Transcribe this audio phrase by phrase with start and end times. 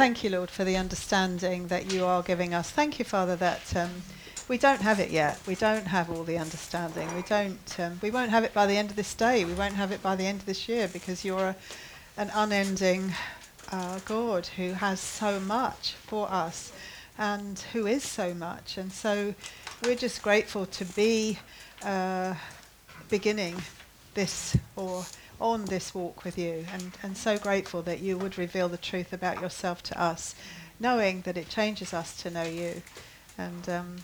[0.00, 2.70] Thank you, Lord, for the understanding that you are giving us.
[2.70, 3.90] Thank you, Father, that um,
[4.48, 5.38] we don't have it yet.
[5.46, 7.14] We don't have all the understanding.
[7.14, 7.78] We don't.
[7.78, 9.44] Um, we won't have it by the end of this day.
[9.44, 11.56] We won't have it by the end of this year because you're a,
[12.16, 13.12] an unending
[13.70, 16.72] uh, God who has so much for us
[17.18, 18.78] and who is so much.
[18.78, 19.34] And so
[19.84, 21.38] we're just grateful to be
[21.84, 22.36] uh,
[23.10, 23.60] beginning
[24.14, 25.04] this or
[25.40, 29.12] on this walk with you and, and so grateful that you would reveal the truth
[29.12, 30.34] about yourself to us,
[30.78, 32.82] knowing that it changes us to know you.
[33.38, 33.96] And um,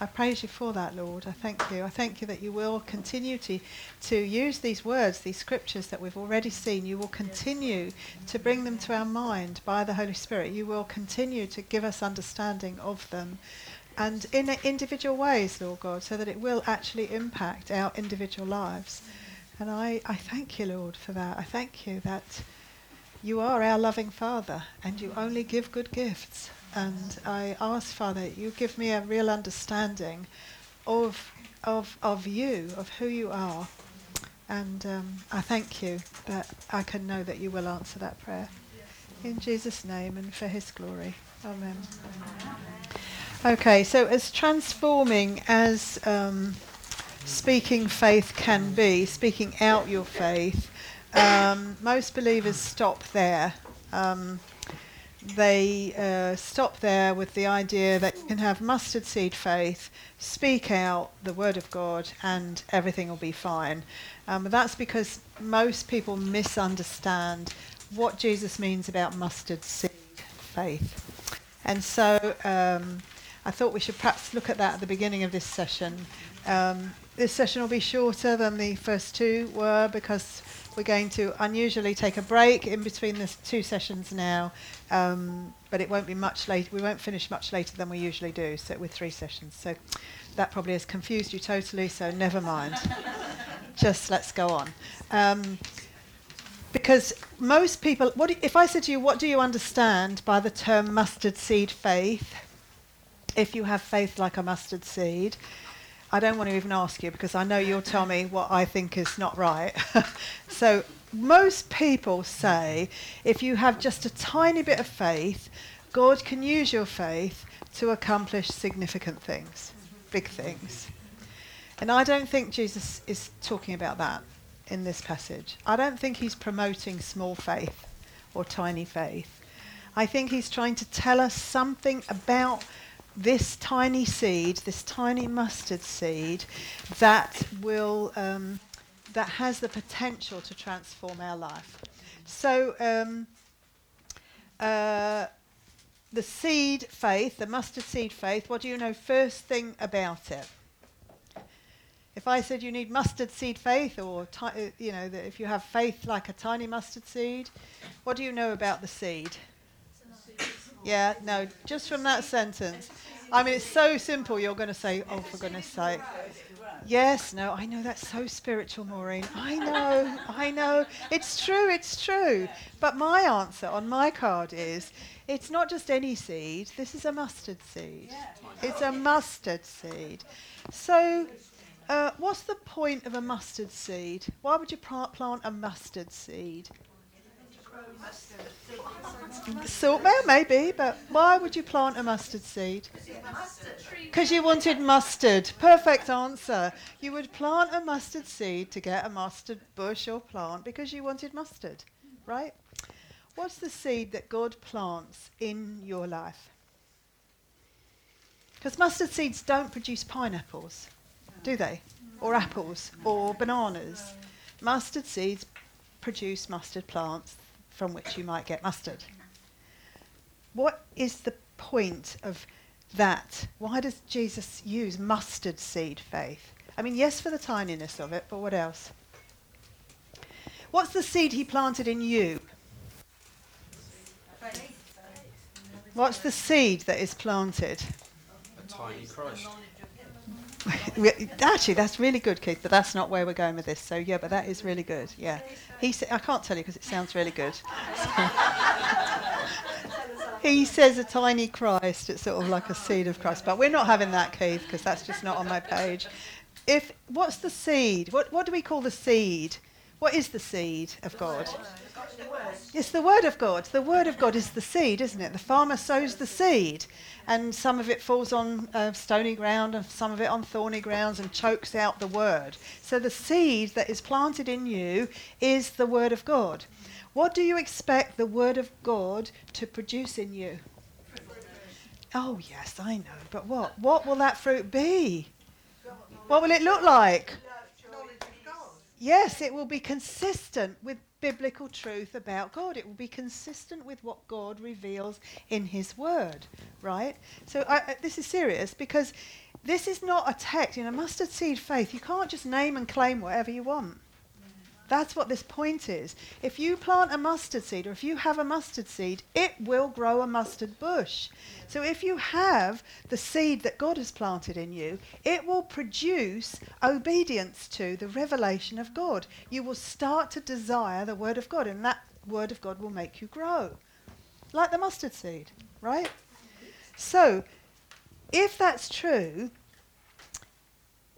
[0.00, 1.26] I praise you for that, Lord.
[1.26, 1.84] I thank you.
[1.84, 3.60] I thank you that you will continue to,
[4.02, 6.84] to use these words, these scriptures that we've already seen.
[6.84, 7.92] You will continue
[8.26, 10.52] to bring them to our mind by the Holy Spirit.
[10.52, 13.38] You will continue to give us understanding of them
[13.96, 19.02] and in individual ways, Lord God, so that it will actually impact our individual lives.
[19.58, 21.38] And I, I thank you, Lord, for that.
[21.38, 22.42] I thank you that
[23.22, 26.50] you are our loving Father and you only give good gifts.
[26.74, 30.26] And I ask, Father, you give me a real understanding
[30.86, 31.30] of,
[31.64, 33.68] of, of you, of who you are.
[34.48, 38.48] And um, I thank you that I can know that you will answer that prayer.
[39.22, 41.14] In Jesus' name and for his glory.
[41.44, 41.76] Amen.
[43.44, 46.54] Okay, so as transforming as um,
[47.24, 50.70] speaking faith can be, speaking out your faith,
[51.14, 53.54] um, most believers stop there.
[53.92, 54.40] Um,
[55.36, 60.70] they uh, stop there with the idea that you can have mustard seed faith, speak
[60.70, 63.84] out the word of God, and everything will be fine.
[64.26, 67.54] Um, but that's because most people misunderstand
[67.94, 69.90] what Jesus means about mustard seed
[70.26, 71.38] faith.
[71.64, 72.98] And so um,
[73.44, 76.06] I thought we should perhaps look at that at the beginning of this session.
[76.46, 80.42] Um, this session will be shorter than the first two were because
[80.76, 84.50] we're going to unusually take a break in between the two sessions now,
[84.90, 86.70] um, but it won't be much later.
[86.72, 89.54] We won't finish much later than we usually do, so with three sessions.
[89.54, 89.74] So
[90.36, 91.88] that probably has confused you totally.
[91.88, 92.76] So never mind.
[93.76, 94.70] Just let's go on.
[95.10, 95.58] Um,
[96.72, 100.40] because most people, what do, if I said to you, what do you understand by
[100.40, 102.34] the term mustard seed faith?
[103.36, 105.36] If you have faith like a mustard seed,
[106.14, 108.66] I don't want to even ask you because I know you'll tell me what I
[108.66, 109.72] think is not right.
[110.48, 112.90] so, most people say
[113.24, 115.48] if you have just a tiny bit of faith,
[115.92, 119.72] God can use your faith to accomplish significant things,
[120.10, 120.88] big things.
[121.80, 124.22] And I don't think Jesus is talking about that
[124.68, 125.56] in this passage.
[125.66, 127.86] I don't think he's promoting small faith
[128.34, 129.40] or tiny faith.
[129.96, 132.64] I think he's trying to tell us something about
[133.16, 136.44] this tiny seed, this tiny mustard seed,
[136.98, 138.58] that will um,
[139.12, 141.78] that has the potential to transform our life.
[142.24, 143.26] So um,
[144.58, 145.26] uh,
[146.12, 148.48] the seed faith, the mustard seed faith.
[148.48, 150.46] What do you know first thing about it?
[152.14, 155.40] If I said you need mustard seed faith, or ti- uh, you know, that if
[155.40, 157.48] you have faith like a tiny mustard seed,
[158.04, 159.36] what do you know about the seed?
[160.84, 162.90] Yeah, no, just from that sentence.
[163.32, 166.00] I mean, it's so simple, you're going to say, oh, for goodness sake.
[166.84, 169.24] Yes, no, I know that's so spiritual, Maureen.
[169.34, 170.84] I know, I know.
[171.10, 172.46] It's true, it's true.
[172.78, 174.92] But my answer on my card is
[175.28, 178.10] it's not just any seed, this is a mustard seed.
[178.62, 180.24] It's a mustard seed.
[180.70, 181.26] So,
[181.88, 184.26] uh, what's the point of a mustard seed?
[184.42, 186.68] Why would you plant a mustard seed?
[189.64, 192.88] Salt well, maybe, but why would you plant a mustard seed?
[194.04, 195.50] Because you wanted mustard.
[195.58, 196.72] Perfect answer.
[197.00, 201.02] You would plant a mustard seed to get a mustard bush or plant because you
[201.02, 201.84] wanted mustard,
[202.26, 202.52] right?
[203.34, 206.50] What's the seed that God plants in your life?
[208.54, 210.88] Because mustard seeds don't produce pineapples,
[211.42, 211.80] do they?
[212.20, 214.12] Or apples, or bananas.
[214.60, 215.46] Mustard seeds
[216.00, 217.36] produce mustard plants
[217.74, 219.04] from which you might get mustard.
[220.54, 222.46] What is the point of
[222.94, 223.46] that?
[223.58, 226.52] Why does Jesus use mustard seed faith?
[226.76, 228.92] I mean, yes, for the tininess of it, but what else?
[230.70, 232.40] What's the seed he planted in you?
[235.94, 237.82] What's the seed that is planted?
[238.58, 239.46] A tiny Christ.
[241.40, 243.80] Actually, that's really good, Keith, but that's not where we're going with this.
[243.80, 245.12] So, yeah, but that is really good.
[245.16, 245.40] Yeah.
[245.80, 247.54] He sa- I can't tell you because it sounds really good.
[250.42, 252.10] he says a tiny Christ.
[252.10, 253.44] It's sort of like a seed of Christ.
[253.44, 256.06] But we're not having that, Keith, because that's just not on my page.
[256.66, 258.12] If What's the seed?
[258.12, 259.56] What, what do we call the seed?
[260.02, 261.48] What is the seed of God?
[262.74, 263.66] It's the word of God.
[263.66, 265.32] The word of God is the seed, isn't it?
[265.32, 266.86] The farmer sows the seed,
[267.28, 270.80] and some of it falls on uh, stony ground, and some of it on thorny
[270.80, 272.56] grounds, and chokes out the word.
[272.82, 275.06] So the seed that is planted in you
[275.40, 276.64] is the word of God.
[277.12, 280.58] What do you expect the word of God to produce in you?
[282.12, 283.22] Oh, yes, I know.
[283.30, 283.78] But what?
[283.78, 285.28] What will that fruit be?
[286.26, 287.34] What will it look like?
[289.02, 292.76] Yes, it will be consistent with biblical truth about God.
[292.76, 295.18] It will be consistent with what God reveals
[295.50, 296.46] in His Word,
[296.82, 297.16] right?
[297.46, 299.12] So I, this is serious because
[299.64, 300.76] this is not a text.
[300.76, 301.92] You know, mustard seed faith.
[301.92, 303.98] You can't just name and claim whatever you want.
[304.92, 306.14] That's what this point is.
[306.42, 309.88] If you plant a mustard seed, or if you have a mustard seed, it will
[309.88, 311.30] grow a mustard bush.
[311.66, 316.60] So if you have the seed that God has planted in you, it will produce
[316.82, 319.26] obedience to the revelation of God.
[319.48, 322.90] You will start to desire the Word of God, and that Word of God will
[322.90, 323.70] make you grow.
[324.52, 326.10] Like the mustard seed, right?
[326.98, 327.44] So,
[328.30, 329.52] if that's true,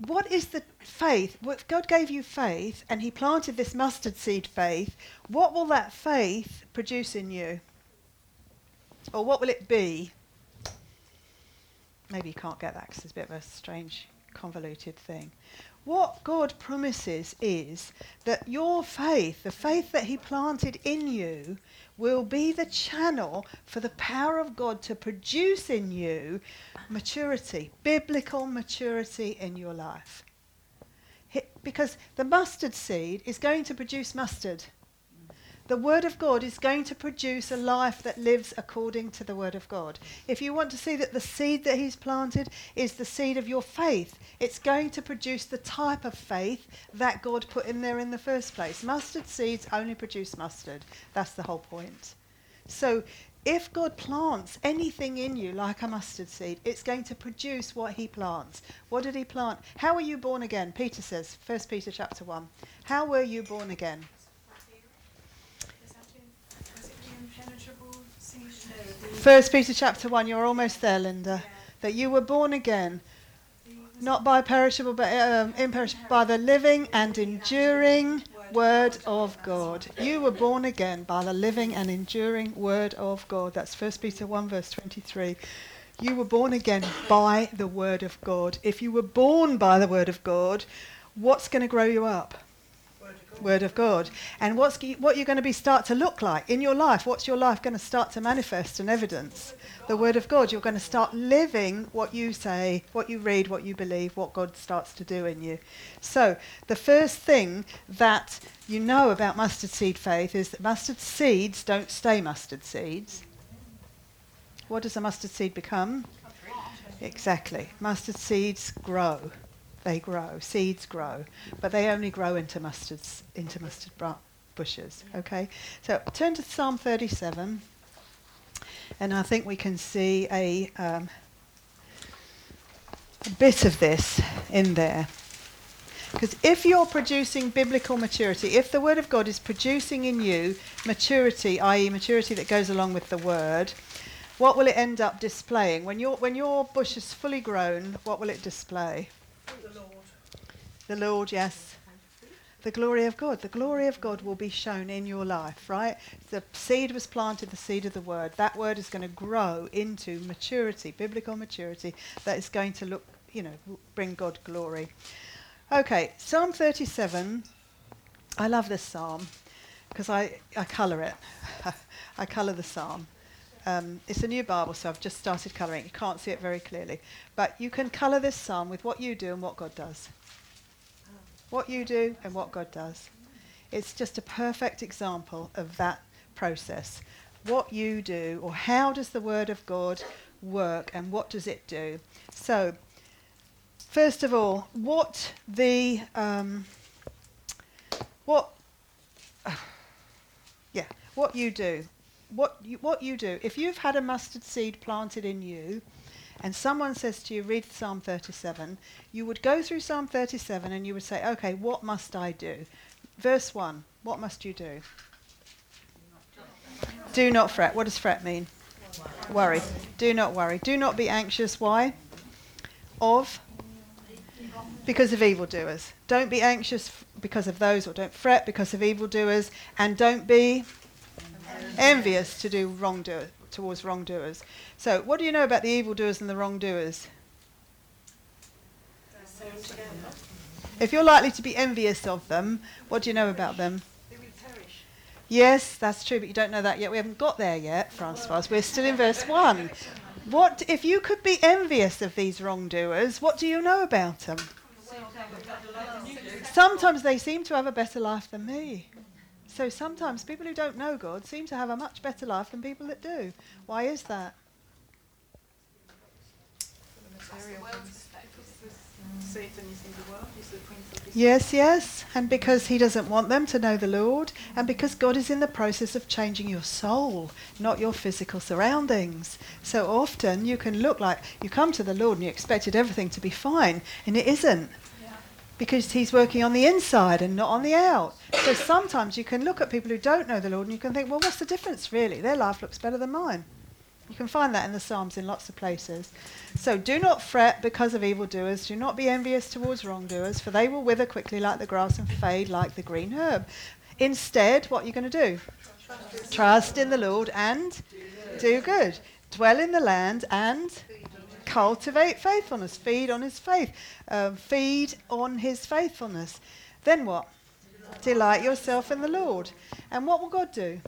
[0.06, 1.38] what is the faith?
[1.68, 4.96] God gave you faith and He planted this mustard seed faith.
[5.28, 7.60] What will that faith produce in you?
[9.12, 10.12] Or what will it be?
[12.10, 15.30] Maybe you can't get that because it's a bit of a strange, convoluted thing.
[15.84, 17.92] What God promises is
[18.24, 21.58] that your faith, the faith that He planted in you,
[21.98, 26.40] will be the channel for the power of God to produce in you
[26.88, 30.24] maturity, biblical maturity in your life.
[31.62, 34.64] Because the mustard seed is going to produce mustard.
[35.66, 39.34] The Word of God is going to produce a life that lives according to the
[39.34, 39.98] Word of God.
[40.28, 43.48] If you want to see that the seed that He's planted is the seed of
[43.48, 47.98] your faith, it's going to produce the type of faith that God put in there
[47.98, 48.82] in the first place.
[48.82, 50.84] Mustard seeds only produce mustard.
[51.14, 52.14] That's the whole point.
[52.68, 53.02] So
[53.46, 57.94] if God plants anything in you like a mustard seed, it's going to produce what
[57.94, 58.60] he plants.
[58.90, 59.60] What did he plant?
[59.78, 60.72] How were you born again?
[60.72, 62.48] Peter says, 1 Peter chapter 1.
[62.84, 64.04] How were you born again?
[69.24, 71.42] First Peter chapter 1, you're almost there, Linda.
[71.80, 73.00] That you were born again,
[73.98, 79.86] not by perishable, but um, imperishable, by the living and enduring word of God.
[79.98, 83.54] You were born again by the living and enduring word of God.
[83.54, 85.36] That's 1 Peter 1, verse 23.
[86.02, 88.58] You were born again by the word of God.
[88.62, 90.66] If you were born by the word of God,
[91.14, 92.43] what's going to grow you up?
[93.42, 94.10] Word of God.
[94.40, 97.06] And what's what you're going to be start to look like in your life?
[97.06, 99.54] What's your life going to start to manifest and evidence?
[99.88, 100.52] The Word of God.
[100.52, 104.32] You're going to start living what you say, what you read, what you believe, what
[104.32, 105.58] God starts to do in you.
[106.00, 106.36] So
[106.66, 111.90] the first thing that you know about mustard seed faith is that mustard seeds don't
[111.90, 113.22] stay mustard seeds.
[114.68, 116.06] What does a mustard seed become?
[117.00, 117.68] Exactly.
[117.80, 119.30] Mustard seeds grow
[119.84, 121.24] they grow, seeds grow,
[121.60, 123.92] but they only grow into mustards, into mustard
[124.54, 125.04] bushes.
[125.14, 125.48] Okay,
[125.82, 127.60] so turn to Psalm 37,
[128.98, 131.08] and I think we can see a, um,
[133.26, 134.20] a bit of this
[134.50, 135.06] in there.
[136.12, 140.54] Because if you're producing biblical maturity, if the Word of God is producing in you
[140.86, 143.72] maturity, i.e., maturity that goes along with the Word,
[144.38, 145.84] what will it end up displaying?
[145.84, 149.08] When, your when your bush is fully grown, what will it display?
[149.46, 150.04] The Lord.
[150.86, 151.76] The Lord, yes.
[152.62, 153.40] The glory of God.
[153.42, 155.96] The glory of God will be shown in your life, right?
[156.30, 158.32] The seed was planted, the seed of the word.
[158.36, 163.04] That word is going to grow into maturity, biblical maturity, that is going to look,
[163.32, 163.52] you know,
[163.94, 164.88] bring God glory.
[165.70, 167.44] Okay, Psalm 37.
[168.38, 169.26] I love this psalm
[169.90, 171.14] because I, I colour it.
[172.18, 173.06] I colour the psalm.
[173.66, 175.84] Um, it's a new Bible, so I've just started colouring.
[175.84, 177.00] You can't see it very clearly.
[177.34, 180.10] But you can colour this psalm with what you do and what God does.
[181.48, 183.08] What you do and what God does.
[183.72, 186.02] It's just a perfect example of that
[186.34, 187.00] process.
[187.46, 190.02] What you do, or how does the Word of God
[190.42, 192.00] work, and what does it do?
[192.32, 192.74] So,
[193.78, 196.66] first of all, what the um,
[198.26, 198.50] what
[200.72, 201.84] yeah, what you do
[202.34, 205.82] what you, what you do, if you've had a mustard seed planted in you,
[206.40, 208.76] and someone says to you, read Psalm 37,
[209.12, 212.66] you would go through Psalm 37 and you would say, okay, what must I do?
[213.18, 214.80] Verse 1, what must you do?
[217.12, 217.74] Do not fret.
[217.74, 218.48] What does fret mean?
[219.32, 219.60] Worry.
[219.98, 220.58] Do not worry.
[220.58, 221.60] Do not be anxious.
[221.60, 221.94] Why?
[223.00, 223.40] Of?
[224.84, 225.92] Because of evildoers.
[226.08, 230.64] Don't be anxious because of those, or don't fret because of evildoers, and don't be
[231.78, 234.42] envious to do wrongdoer towards wrongdoers.
[234.76, 237.08] So, what do you know about the evildoers and the wrongdoers?
[240.80, 243.82] If you're likely to be envious of them, what do you know about them?
[245.28, 246.90] Yes, that's true, but you don't know that yet.
[246.90, 248.42] We haven't got there yet, Francois.
[248.50, 249.70] We're still in verse 1.
[250.26, 254.38] What if you could be envious of these wrongdoers, what do you know about them?
[256.52, 258.88] Sometimes they seem to have a better life than me.
[259.54, 262.60] So sometimes people who don't know God seem to have a much better life than
[262.60, 263.32] people that do.
[263.66, 264.34] Why is that?
[271.14, 272.04] Yes, yes.
[272.16, 275.38] And because he doesn't want them to know the Lord, and because God is in
[275.38, 277.30] the process of changing your soul,
[277.60, 279.38] not your physical surroundings.
[279.62, 283.08] So often you can look like you come to the Lord and you expected everything
[283.10, 284.68] to be fine, and it isn't.
[285.56, 288.14] Because he's working on the inside and not on the out.
[288.44, 290.92] So sometimes you can look at people who don't know the Lord and you can
[290.92, 292.20] think, well, what's the difference really?
[292.20, 293.44] Their life looks better than mine.
[294.08, 296.12] You can find that in the Psalms in lots of places.
[296.56, 298.66] So do not fret because of evildoers.
[298.66, 302.08] Do not be envious towards wrongdoers, for they will wither quickly like the grass and
[302.08, 303.46] fade like the green herb.
[303.98, 305.40] Instead, what are you going to do?
[306.30, 307.80] Trust in the Lord and
[308.38, 308.98] do good.
[309.30, 310.70] Dwell in the land and
[311.44, 312.76] cultivate faithfulness.
[312.76, 313.72] Feed on his faith.
[314.08, 316.40] Um, feed on his faithfulness.
[316.84, 317.28] Then what?
[318.02, 319.50] Delight yourself in the Lord.
[319.90, 320.80] And what will God do?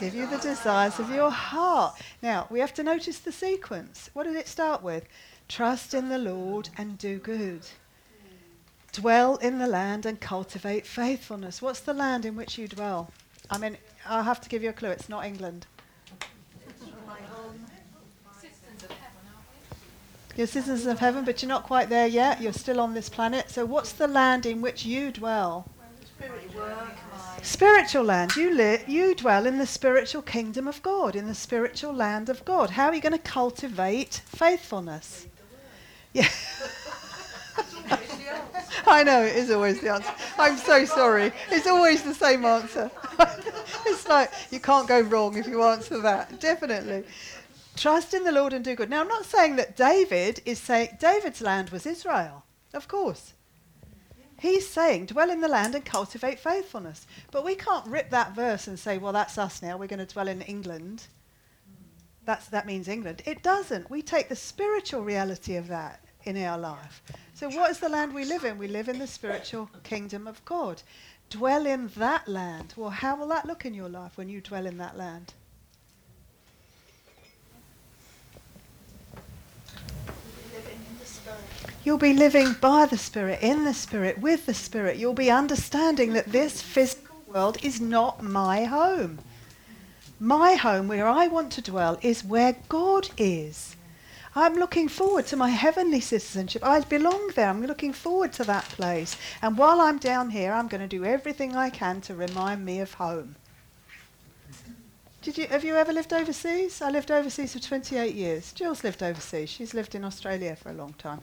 [0.00, 2.00] Give you the desires of your heart.
[2.22, 4.10] Now, we have to notice the sequence.
[4.12, 5.04] What did it start with?
[5.48, 7.62] Trust in the Lord and do good.
[8.92, 11.60] Dwell in the land and cultivate faithfulness.
[11.60, 13.10] What's the land in which you dwell?
[13.50, 13.76] I mean,
[14.06, 14.90] I'll have to give you a clue.
[14.90, 15.66] It's not England.
[20.38, 22.40] You're citizens of heaven, but you're not quite there yet.
[22.40, 23.50] You're still on this planet.
[23.50, 25.68] So, what's the land in which you dwell?
[27.42, 28.36] Spiritual land.
[28.36, 32.70] You you dwell in the spiritual kingdom of God, in the spiritual land of God.
[32.70, 35.26] How are you going to cultivate faithfulness?
[36.12, 36.28] Yeah.
[38.86, 40.12] I know it is always the answer.
[40.38, 41.32] I'm so sorry.
[41.50, 42.92] It's always the same answer.
[43.86, 46.38] it's like you can't go wrong if you answer that.
[46.38, 47.02] Definitely.
[47.78, 48.90] Trust in the Lord and do good.
[48.90, 52.44] Now, I'm not saying that David is saying David's land was Israel.
[52.74, 53.34] Of course.
[54.40, 57.06] He's saying, dwell in the land and cultivate faithfulness.
[57.30, 59.76] But we can't rip that verse and say, well, that's us now.
[59.76, 61.06] We're going to dwell in England.
[62.24, 63.22] That's, that means England.
[63.26, 63.88] It doesn't.
[63.88, 67.00] We take the spiritual reality of that in our life.
[67.34, 68.58] So, what is the land we live in?
[68.58, 70.82] We live in the spiritual kingdom of God.
[71.30, 72.74] Dwell in that land.
[72.76, 75.32] Well, how will that look in your life when you dwell in that land?
[80.58, 81.38] living in the spirit.
[81.88, 84.98] You'll be living by the Spirit, in the Spirit, with the Spirit.
[84.98, 89.20] You'll be understanding that this physical world is not my home.
[90.20, 93.74] My home, where I want to dwell, is where God is.
[94.36, 96.62] I'm looking forward to my heavenly citizenship.
[96.62, 97.48] I belong there.
[97.48, 99.16] I'm looking forward to that place.
[99.40, 102.80] And while I'm down here, I'm going to do everything I can to remind me
[102.80, 103.34] of home.
[105.20, 106.80] Did you, have you ever lived overseas?
[106.80, 108.52] I lived overseas for 28 years.
[108.52, 109.50] Jill's lived overseas.
[109.50, 111.20] She's lived in Australia for a long time.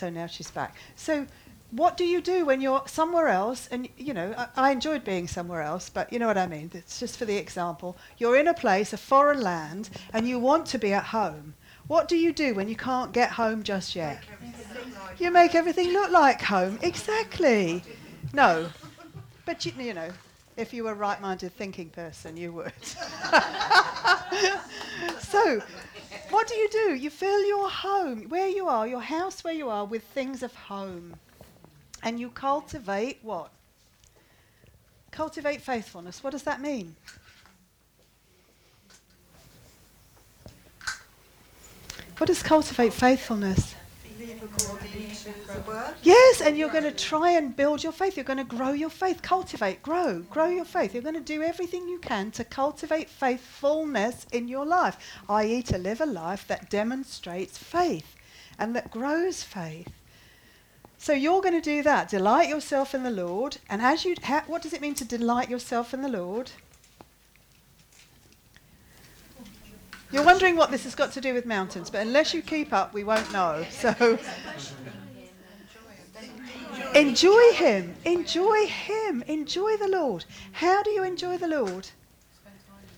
[0.00, 0.76] So now she's back.
[0.96, 1.26] So
[1.72, 3.68] what do you do when you're somewhere else?
[3.70, 6.70] And, you know, I, I enjoyed being somewhere else, but you know what I mean.
[6.72, 7.98] It's just for the example.
[8.16, 11.52] You're in a place, a foreign land, and you want to be at home.
[11.86, 14.24] What do you do when you can't get home just yet?
[15.18, 16.78] You make everything look like home.
[16.80, 17.82] Exactly.
[18.32, 18.70] No.
[19.44, 20.08] But, you, you know,
[20.56, 22.72] if you were a right minded thinking person, you would.
[25.18, 25.60] so,
[26.30, 26.94] what do you do?
[26.94, 30.54] You fill your home, where you are, your house where you are, with things of
[30.54, 31.16] home.
[32.02, 33.50] And you cultivate what?
[35.10, 36.22] Cultivate faithfulness.
[36.22, 36.96] What does that mean?
[42.16, 43.74] What does cultivate faithfulness?
[46.02, 48.16] Yes, and you're going to try and build your faith.
[48.16, 49.22] You're going to grow your faith.
[49.22, 50.92] Cultivate, grow, grow your faith.
[50.92, 54.98] You're going to do everything you can to cultivate faithfulness in your life,
[55.28, 58.14] i.e., to live a life that demonstrates faith
[58.58, 59.88] and that grows faith.
[60.98, 62.10] So you're going to do that.
[62.10, 63.56] Delight yourself in the Lord.
[63.70, 66.50] And as you, ha- what does it mean to delight yourself in the Lord?
[70.12, 72.92] You're wondering what this has got to do with mountains, but unless you keep up,
[72.92, 73.64] we won't know.
[73.70, 74.18] So
[76.94, 77.94] enjoy Him.
[78.04, 79.22] Enjoy Him.
[79.28, 80.24] Enjoy the Lord.
[80.52, 81.88] How do you enjoy the Lord?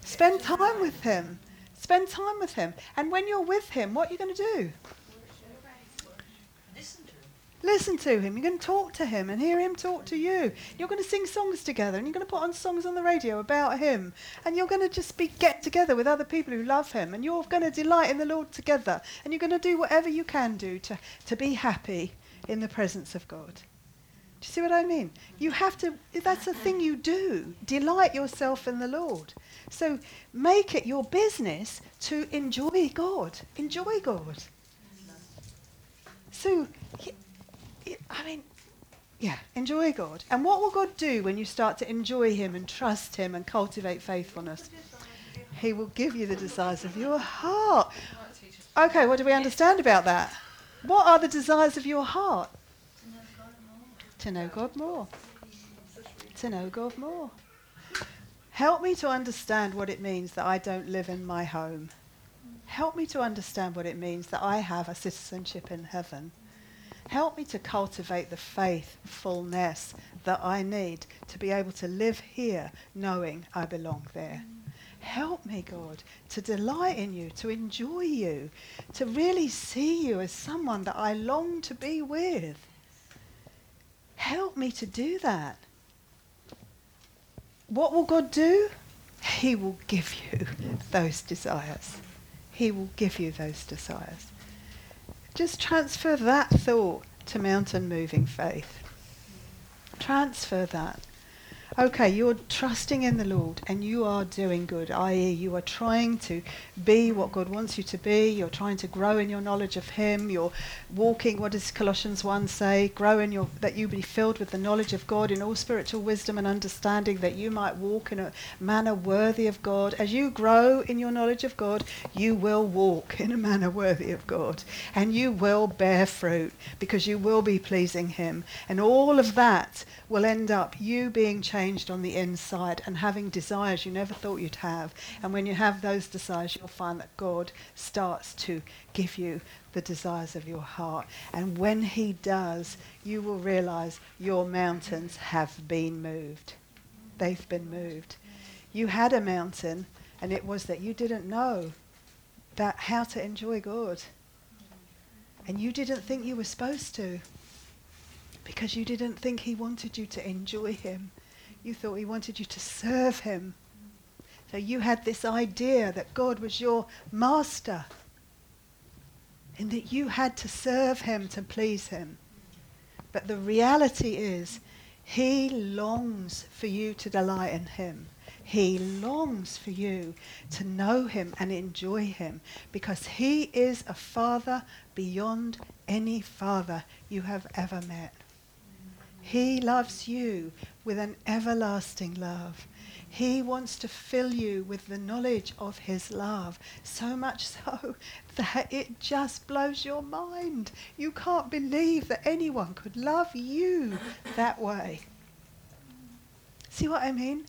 [0.01, 1.39] Spend time with Him.
[1.75, 2.73] Spend time with Him.
[2.97, 4.73] And when you're with Him, what are you going to do?
[7.63, 8.37] Listen to him.
[8.37, 10.53] You're going to talk to him and hear him talk to you.
[10.79, 13.03] You're going to sing songs together and you're going to put on songs on the
[13.03, 14.13] radio about him.
[14.45, 17.25] And you're going to just be get together with other people who love him and
[17.25, 19.01] you're going to delight in the Lord together.
[19.25, 22.13] And you're going to do whatever you can do to, to be happy
[22.49, 23.55] in the presence of God.
[23.55, 25.13] Do you see what I mean?
[25.39, 27.55] You have to, that's the thing you do.
[27.65, 29.33] Delight yourself in the Lord.
[29.71, 30.01] So
[30.33, 33.39] make it your business to enjoy God.
[33.57, 34.43] Enjoy God.
[36.33, 36.67] So
[38.11, 38.43] I mean,
[39.19, 40.25] yeah, enjoy God.
[40.31, 43.47] And what will God do when you start to enjoy Him and trust Him and
[43.47, 44.69] cultivate faithfulness?
[45.61, 47.93] He will give you the desires of your heart.
[48.77, 50.35] Okay, what do we understand about that?
[50.85, 52.51] What are the desires of your heart?
[54.21, 55.09] To know God more.
[56.37, 57.31] To know God more.
[58.51, 61.91] Help me to understand what it means that I don't live in my home.
[62.67, 66.33] Help me to understand what it means that I have a citizenship in heaven.
[67.09, 69.95] Help me to cultivate the faithfulness
[70.25, 74.45] that I need to be able to live here knowing I belong there.
[75.01, 78.51] Help me, God, to delight in you, to enjoy you,
[78.95, 82.57] to really see you as someone that I long to be with.
[84.15, 85.59] Help me to do that.
[87.67, 88.69] What will God do?
[89.23, 90.47] He will give you
[90.93, 91.99] those desires.
[92.53, 94.32] He will give you those desires.
[95.35, 98.79] Just transfer that thought to mountain moving faith.
[99.99, 101.01] Transfer that.
[101.79, 106.19] Okay, you're trusting in the Lord and you are doing good, i.e., you are trying
[106.19, 106.43] to
[106.85, 108.29] be what God wants you to be.
[108.29, 110.29] You're trying to grow in your knowledge of Him.
[110.29, 110.53] You're
[110.95, 112.93] walking, what does Colossians 1 say?
[112.95, 116.03] Grow in your, that you be filled with the knowledge of God in all spiritual
[116.03, 119.95] wisdom and understanding, that you might walk in a manner worthy of God.
[119.95, 124.13] As you grow in your knowledge of God, you will walk in a manner worthy
[124.13, 124.63] of God.
[124.95, 128.45] And you will bear fruit because you will be pleasing Him.
[128.69, 133.29] And all of that will end up you being changed on the inside and having
[133.29, 134.93] desires you never thought you'd have.
[135.23, 139.41] And when you have those desires, you'll find that God starts to give you
[139.73, 141.07] the desires of your heart.
[141.33, 146.55] And when He does, you will realize your mountains have been moved.
[147.19, 148.17] They've been moved.
[148.73, 149.87] You had a mountain,
[150.21, 151.73] and it was that you didn't know
[152.57, 154.03] that how to enjoy God.
[155.47, 157.21] And you didn't think you were supposed to
[158.45, 161.11] because you didn't think he wanted you to enjoy him.
[161.63, 163.55] You thought he wanted you to serve him.
[164.51, 167.87] So you had this idea that God was your master
[169.59, 172.19] and that you had to serve him to please him.
[173.13, 174.61] But the reality is,
[175.05, 178.07] he longs for you to delight in him.
[178.43, 180.15] He longs for you
[180.53, 182.41] to know him and enjoy him
[182.73, 184.63] because he is a father
[184.95, 188.15] beyond any father you have ever met.
[189.23, 190.53] He loves you
[190.85, 192.67] with an everlasting love.
[193.09, 197.95] He wants to fill you with the knowledge of his love, so much so
[198.37, 200.73] that it just blows your mind.
[200.97, 203.99] You can't believe that anyone could love you
[204.37, 205.01] that way.
[206.69, 207.47] See what I mean?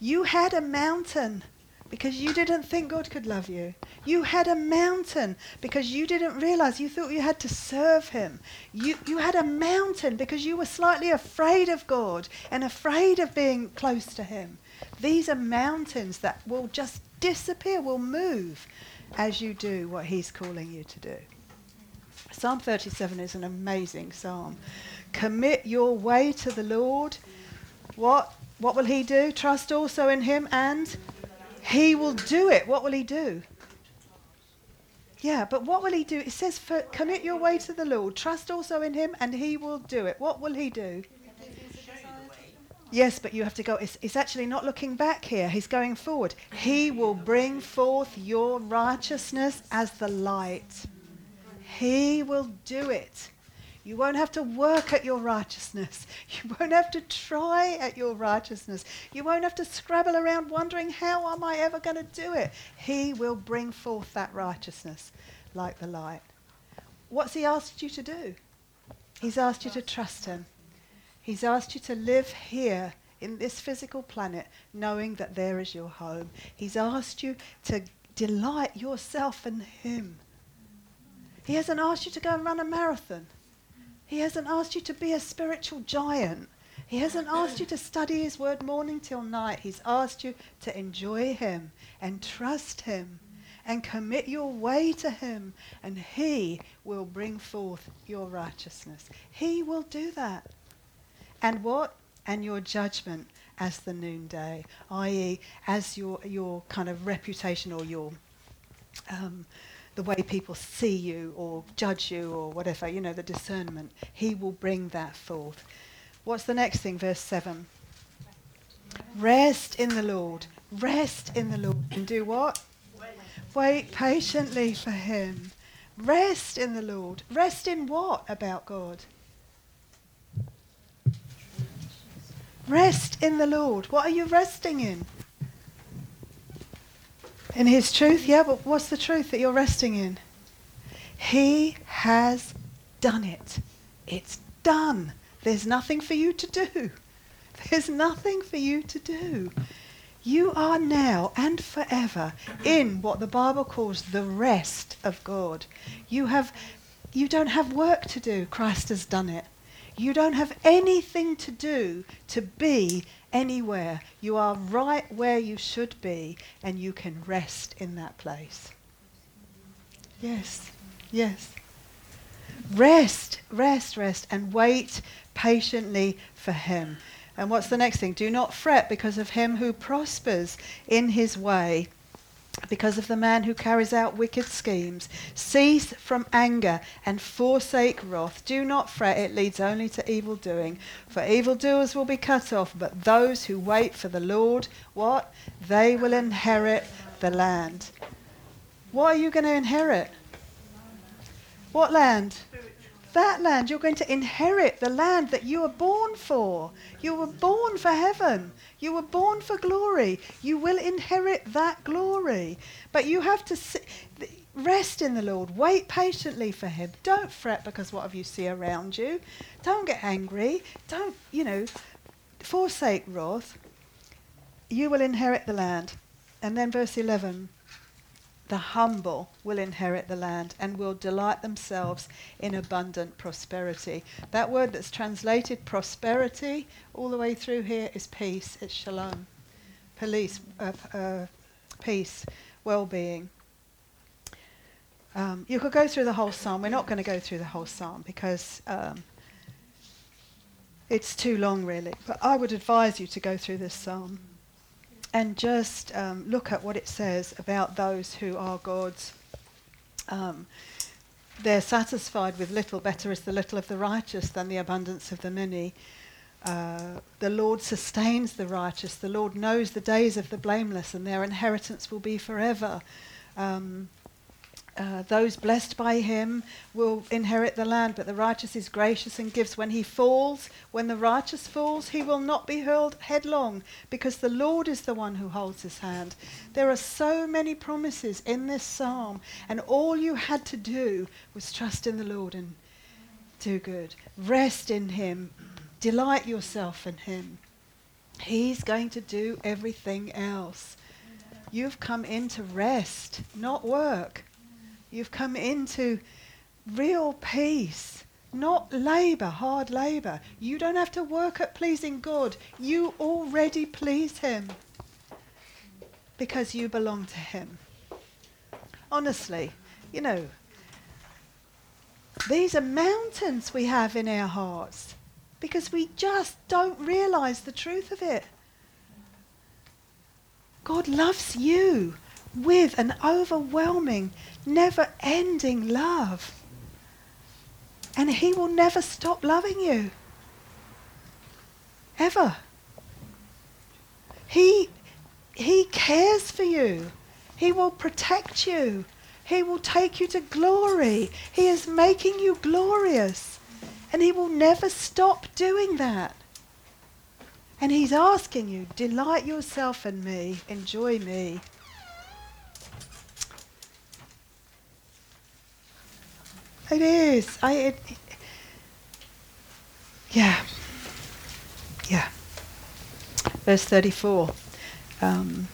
[0.00, 1.44] You had a mountain
[1.88, 3.74] because you didn't think God could love you.
[4.04, 8.40] You had a mountain because you didn't realize you thought you had to serve Him.
[8.72, 13.34] You, you had a mountain because you were slightly afraid of God and afraid of
[13.34, 14.58] being close to Him.
[15.00, 18.66] These are mountains that will just disappear, will move
[19.16, 21.16] as you do what He's calling you to do.
[22.32, 24.56] Psalm 37 is an amazing psalm.
[25.12, 27.16] Commit your way to the Lord.
[27.94, 28.34] What?
[28.58, 29.32] What will He do?
[29.32, 30.96] Trust also in Him and
[31.66, 32.66] he will do it.
[32.66, 33.42] What will he do?
[35.20, 36.18] Yeah, but what will he do?
[36.18, 36.60] It says,
[36.92, 40.16] commit your way to the Lord, trust also in him, and he will do it.
[40.18, 41.02] What will he do?
[42.92, 43.74] Yes, but you have to go.
[43.74, 45.48] It's, it's, actually not looking back here.
[45.48, 46.34] He's going forward.
[46.56, 50.86] He will bring forth your righteousness as the light.
[51.78, 53.30] He will do it.
[53.86, 56.08] You won't have to work at your righteousness.
[56.28, 58.84] You won't have to try at your righteousness.
[59.12, 62.50] You won't have to scrabble around wondering, how am I ever going to do it?
[62.76, 65.12] He will bring forth that righteousness
[65.54, 66.22] like the light.
[67.10, 68.34] What's He asked you to do?
[69.20, 70.46] He's asked you to trust Him.
[71.22, 75.90] He's asked you to live here in this physical planet knowing that there is your
[75.90, 76.30] home.
[76.56, 77.82] He's asked you to
[78.16, 80.18] delight yourself in Him.
[81.44, 83.28] He hasn't asked you to go and run a marathon.
[84.06, 86.48] He hasn't asked you to be a spiritual giant.
[86.86, 89.60] He hasn't asked you to study His Word morning till night.
[89.60, 93.18] He's asked you to enjoy Him and trust Him
[93.66, 99.10] and commit your way to him, and he will bring forth your righteousness.
[99.30, 100.50] He will do that.
[101.42, 101.96] And what?
[102.26, 108.12] And your judgment as the noonday, i.e., as your, your kind of reputation or your
[109.10, 109.46] um,
[109.96, 113.90] the way people see you or judge you or whatever, you know, the discernment.
[114.12, 115.64] He will bring that forth.
[116.24, 116.98] What's the next thing?
[116.98, 117.66] Verse 7.
[119.16, 120.46] Rest in the Lord.
[120.70, 121.78] Rest in the Lord.
[121.90, 122.62] And do what?
[123.54, 125.50] Wait patiently for Him.
[125.96, 127.22] Rest in the Lord.
[127.32, 129.04] Rest in what about God?
[132.68, 133.86] Rest in the Lord.
[133.86, 135.06] What are you resting in?
[137.56, 138.28] In His truth?
[138.28, 140.18] Yeah, but what's the truth that you're resting in?
[141.16, 142.52] He has
[143.00, 143.60] done it.
[144.06, 145.14] It's done.
[145.42, 146.90] There's nothing for you to do.
[147.70, 149.50] There's nothing for you to do.
[150.22, 155.64] You are now and forever in what the Bible calls the rest of God.
[156.10, 156.52] You have
[157.14, 158.44] you don't have work to do.
[158.50, 159.46] Christ has done it.
[159.96, 164.00] You don't have anything to do to be anywhere.
[164.20, 168.70] You are right where you should be, and you can rest in that place.
[170.20, 170.70] Yes,
[171.12, 171.52] yes.
[172.74, 175.00] Rest, rest, rest, and wait
[175.34, 176.96] patiently for Him.
[177.36, 178.14] And what's the next thing?
[178.14, 180.56] Do not fret because of him who prospers
[180.88, 181.88] in his way
[182.68, 185.08] because of the man who carries out wicked schemes.
[185.34, 188.44] Cease from anger and forsake wrath.
[188.44, 190.78] Do not fret, it leads only to evil doing.
[191.08, 195.32] For evildoers will be cut off, but those who wait for the Lord, what?
[195.66, 196.84] They will inherit
[197.20, 197.90] the land.
[198.92, 200.10] What are you going to inherit?
[201.72, 202.36] What land?
[203.16, 203.70] That land.
[203.70, 206.70] You're going to inherit the land that you were born for.
[207.00, 208.52] You were born for heaven.
[208.78, 210.20] You were born for glory.
[210.42, 212.58] You will inherit that glory.
[212.92, 213.56] But you have to
[214.54, 215.56] rest in the Lord.
[215.56, 216.92] Wait patiently for Him.
[217.02, 219.20] Don't fret because what you see around you.
[219.62, 220.62] Don't get angry.
[220.86, 221.64] Don't, you know,
[222.40, 223.56] forsake wrath.
[224.68, 225.94] You will inherit the land.
[226.42, 227.48] And then verse 11
[228.48, 234.04] the humble will inherit the land and will delight themselves in abundant prosperity.
[234.30, 238.56] That word that's translated prosperity all the way through here is peace.
[238.60, 239.26] It's shalom.
[239.96, 241.26] Police, uh, uh,
[241.82, 242.24] peace,
[242.64, 243.30] well being.
[245.14, 246.62] Um, you could go through the whole psalm.
[246.62, 249.02] We're not going to go through the whole psalm because um,
[250.90, 251.94] it's too long, really.
[252.06, 254.20] But I would advise you to go through this psalm
[255.16, 259.14] and just um, look at what it says about those who are God's.
[260.10, 260.46] Um,
[261.42, 265.22] they're satisfied with little, better is the little of the righteous than the abundance of
[265.22, 265.72] the many.
[266.44, 268.94] Uh, the Lord sustains the righteous.
[268.94, 272.82] The Lord knows the days of the blameless, and their inheritance will be forever.
[273.38, 273.88] Um,
[274.78, 276.42] uh, those blessed by him
[276.74, 279.56] will inherit the land, but the righteous is gracious and gives.
[279.56, 284.28] When he falls, when the righteous falls, he will not be hurled headlong, because the
[284.28, 286.14] Lord is the one who holds his hand.
[286.52, 291.52] There are so many promises in this psalm, and all you had to do was
[291.52, 292.54] trust in the Lord and
[293.40, 293.94] do good.
[294.18, 295.30] Rest in him,
[295.80, 297.38] delight yourself in him.
[298.20, 300.76] He's going to do everything else.
[301.50, 304.24] You've come in to rest, not work.
[304.96, 306.00] You've come into
[306.72, 310.22] real peace, not labour, hard labour.
[310.40, 312.34] You don't have to work at pleasing God.
[312.58, 314.48] You already please Him
[316.16, 317.58] because you belong to Him.
[318.90, 319.52] Honestly,
[319.92, 320.28] you know,
[322.30, 324.94] these are mountains we have in our hearts
[325.40, 328.24] because we just don't realize the truth of it.
[330.64, 331.96] God loves you
[332.36, 334.12] with an overwhelming,
[334.46, 336.32] never ending love.
[337.96, 339.90] And He will never stop loving you.
[341.98, 342.36] Ever.
[344.28, 344.68] He,
[345.34, 346.92] he cares for you.
[347.36, 348.84] He will protect you.
[349.24, 351.10] He will take you to glory.
[351.32, 353.38] He is making you glorious.
[353.92, 356.14] And He will never stop doing that.
[357.60, 361.40] And He's asking you, delight yourself in me, enjoy me.
[366.70, 367.38] It is.
[367.42, 367.52] I.
[367.54, 367.80] It,
[370.10, 370.44] yeah.
[371.88, 372.08] Yeah.
[373.44, 374.30] Verse 34.
[375.02, 375.48] Um,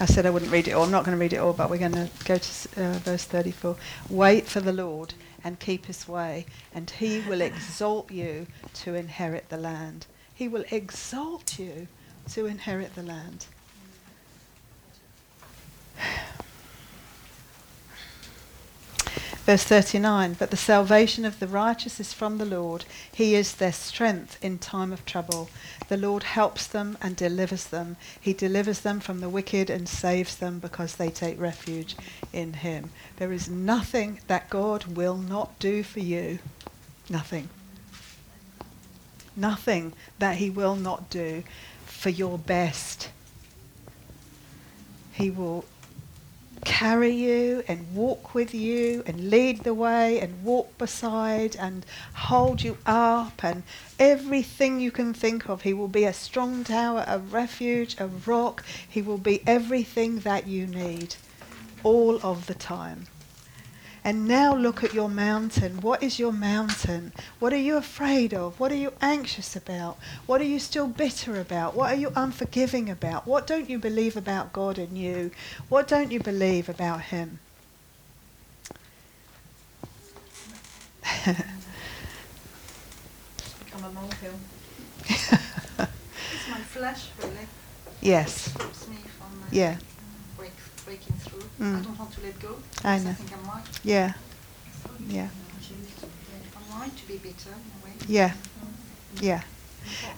[0.00, 0.84] I said I wouldn't read it all.
[0.84, 3.24] I'm not going to read it all, but we're going to go to uh, verse
[3.24, 3.76] 34.
[4.08, 9.48] Wait for the Lord and keep his way, and he will exalt you to inherit
[9.48, 10.06] the land.
[10.34, 11.88] He will exalt you
[12.30, 13.46] to inherit the land.
[19.48, 22.84] Verse 39 But the salvation of the righteous is from the Lord.
[23.10, 25.48] He is their strength in time of trouble.
[25.88, 27.96] The Lord helps them and delivers them.
[28.20, 31.96] He delivers them from the wicked and saves them because they take refuge
[32.30, 32.90] in Him.
[33.16, 36.40] There is nothing that God will not do for you.
[37.08, 37.48] Nothing.
[39.34, 41.42] Nothing that He will not do
[41.86, 43.08] for your best.
[45.12, 45.64] He will
[46.64, 52.62] carry you and walk with you and lead the way and walk beside and hold
[52.62, 53.62] you up and
[53.98, 55.62] everything you can think of.
[55.62, 58.64] He will be a strong tower, a refuge, a rock.
[58.88, 61.16] He will be everything that you need
[61.82, 63.06] all of the time.
[64.08, 65.82] And now look at your mountain.
[65.82, 67.12] What is your mountain?
[67.40, 68.58] What are you afraid of?
[68.58, 69.98] What are you anxious about?
[70.24, 71.74] What are you still bitter about?
[71.74, 73.26] What are you unforgiving about?
[73.26, 75.30] What don't you believe about God and you?
[75.68, 77.38] What don't you believe about Him?
[81.02, 81.44] Become
[83.84, 84.38] a molehill.
[85.04, 87.46] it's my flesh, really.
[88.00, 88.32] yes.
[88.52, 89.76] Stops me from uh, Yeah.
[90.38, 90.52] break,
[90.86, 91.37] breaking through.
[91.60, 91.80] Mm.
[91.80, 92.56] I don't want to let go.
[92.84, 93.10] I know.
[93.10, 93.64] I think I'm right.
[93.82, 94.12] Yeah.
[95.08, 95.28] Yeah.
[96.56, 97.92] I'm right to be bitter in a way.
[98.06, 98.30] Yeah.
[98.30, 99.22] Mm.
[99.22, 99.42] Yeah.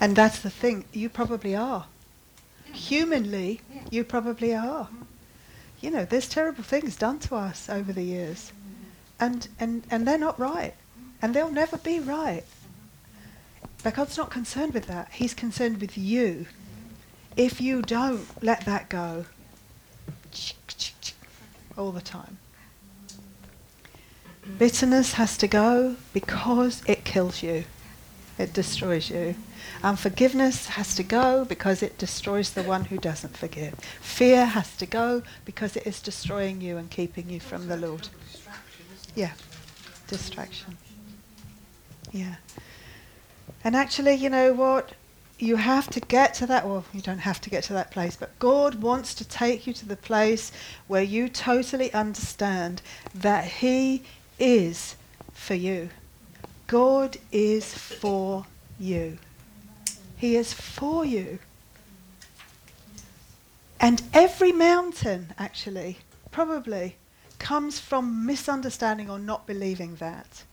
[0.00, 0.84] And that's the thing.
[0.92, 1.86] You probably are.
[2.72, 3.80] Humanly, Yeah.
[3.90, 4.84] you probably are.
[4.86, 5.02] Mm-hmm.
[5.80, 8.52] You know, there's terrible things done to us over the years.
[8.52, 9.24] Mm-hmm.
[9.24, 10.74] And, and, and they're not right.
[10.74, 11.08] Mm-hmm.
[11.22, 12.44] And they'll never be right.
[13.82, 15.08] But God's not concerned with that.
[15.12, 16.46] He's concerned with you.
[17.36, 19.24] If you don't let that go
[21.76, 22.38] all the time.
[24.58, 27.64] Bitterness has to go because it kills you.
[28.38, 29.34] It destroys you.
[29.82, 33.74] And forgiveness has to go because it destroys the one who doesn't forgive.
[34.00, 38.08] Fear has to go because it is destroying you and keeping you from the Lord.
[39.14, 39.32] Yeah.
[40.08, 40.76] Distraction.
[42.12, 42.36] Yeah.
[43.62, 44.92] And actually, you know what?
[45.42, 48.14] You have to get to that, well, you don't have to get to that place,
[48.14, 50.52] but God wants to take you to the place
[50.86, 52.82] where you totally understand
[53.14, 54.02] that He
[54.38, 54.96] is
[55.32, 55.88] for you.
[56.66, 58.44] God is for
[58.78, 59.16] you.
[60.18, 61.38] He is for you.
[63.80, 65.96] And every mountain, actually,
[66.30, 66.96] probably,
[67.38, 70.44] comes from misunderstanding or not believing that.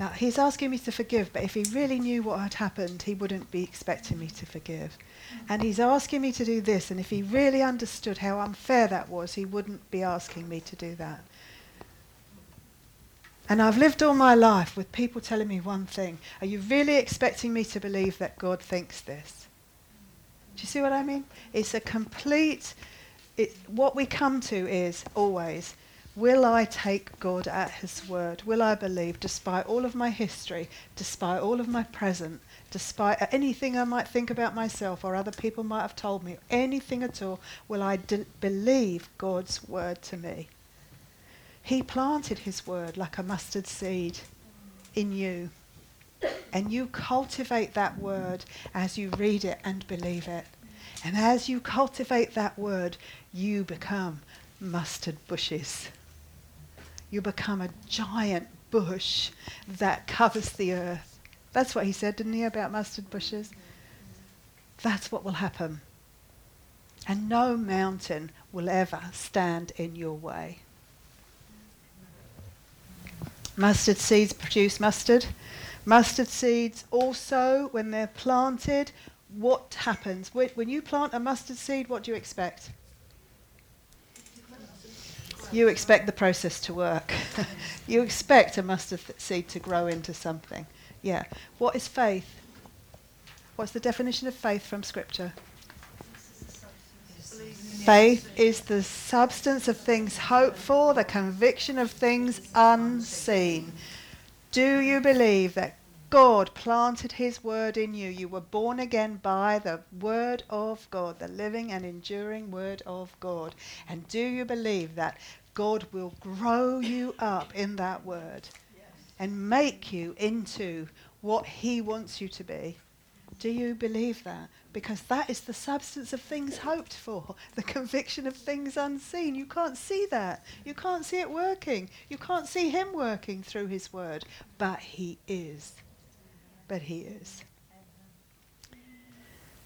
[0.00, 3.12] Now, he's asking me to forgive, but if he really knew what had happened, he
[3.12, 4.96] wouldn't be expecting me to forgive.
[5.46, 9.10] And he's asking me to do this, and if he really understood how unfair that
[9.10, 11.20] was, he wouldn't be asking me to do that.
[13.46, 16.96] And I've lived all my life with people telling me one thing Are you really
[16.96, 19.48] expecting me to believe that God thinks this?
[20.56, 21.24] Do you see what I mean?
[21.52, 22.74] It's a complete.
[23.36, 25.74] It, what we come to is always
[26.16, 28.42] Will I take God at His word?
[28.42, 32.40] Will I believe, despite all of my history, despite all of my present,
[32.72, 37.04] despite anything I might think about myself or other people might have told me, anything
[37.04, 40.48] at all, will I d- believe God's word to me?
[41.62, 44.18] He planted His word like a mustard seed
[44.96, 45.50] in you.
[46.52, 48.44] And you cultivate that word
[48.74, 50.44] as you read it and believe it.
[51.04, 52.96] And as you cultivate that word,
[53.32, 54.22] you become
[54.58, 55.88] mustard bushes.
[57.10, 59.30] You become a giant bush
[59.66, 61.18] that covers the earth.
[61.52, 63.50] That's what he said, didn't he, about mustard bushes?
[64.82, 65.80] That's what will happen.
[67.08, 70.60] And no mountain will ever stand in your way.
[73.56, 75.26] Mustard seeds produce mustard.
[75.84, 78.92] Mustard seeds also, when they're planted,
[79.36, 80.32] what happens?
[80.32, 82.70] When you plant a mustard seed, what do you expect?
[85.52, 87.12] You expect the process to work.
[87.86, 90.66] you expect a mustard seed to grow into something.
[91.02, 91.24] Yeah.
[91.58, 92.40] What is faith?
[93.56, 95.32] What's the definition of faith from Scripture?
[97.84, 103.72] Faith is the substance of things hoped for, the conviction of things unseen.
[104.52, 105.76] Do you believe that
[106.10, 108.10] God planted his word in you?
[108.10, 113.14] You were born again by the word of God, the living and enduring word of
[113.20, 113.54] God.
[113.88, 115.18] And do you believe that
[115.54, 118.48] God will grow you up in that word
[119.20, 120.88] and make you into
[121.20, 122.76] what he wants you to be?
[123.38, 124.50] Do you believe that?
[124.72, 129.36] Because that is the substance of things hoped for, the conviction of things unseen.
[129.36, 130.44] You can't see that.
[130.64, 131.88] You can't see it working.
[132.08, 134.24] You can't see Him working through His Word.
[134.58, 135.74] But He is.
[136.70, 137.42] But He is.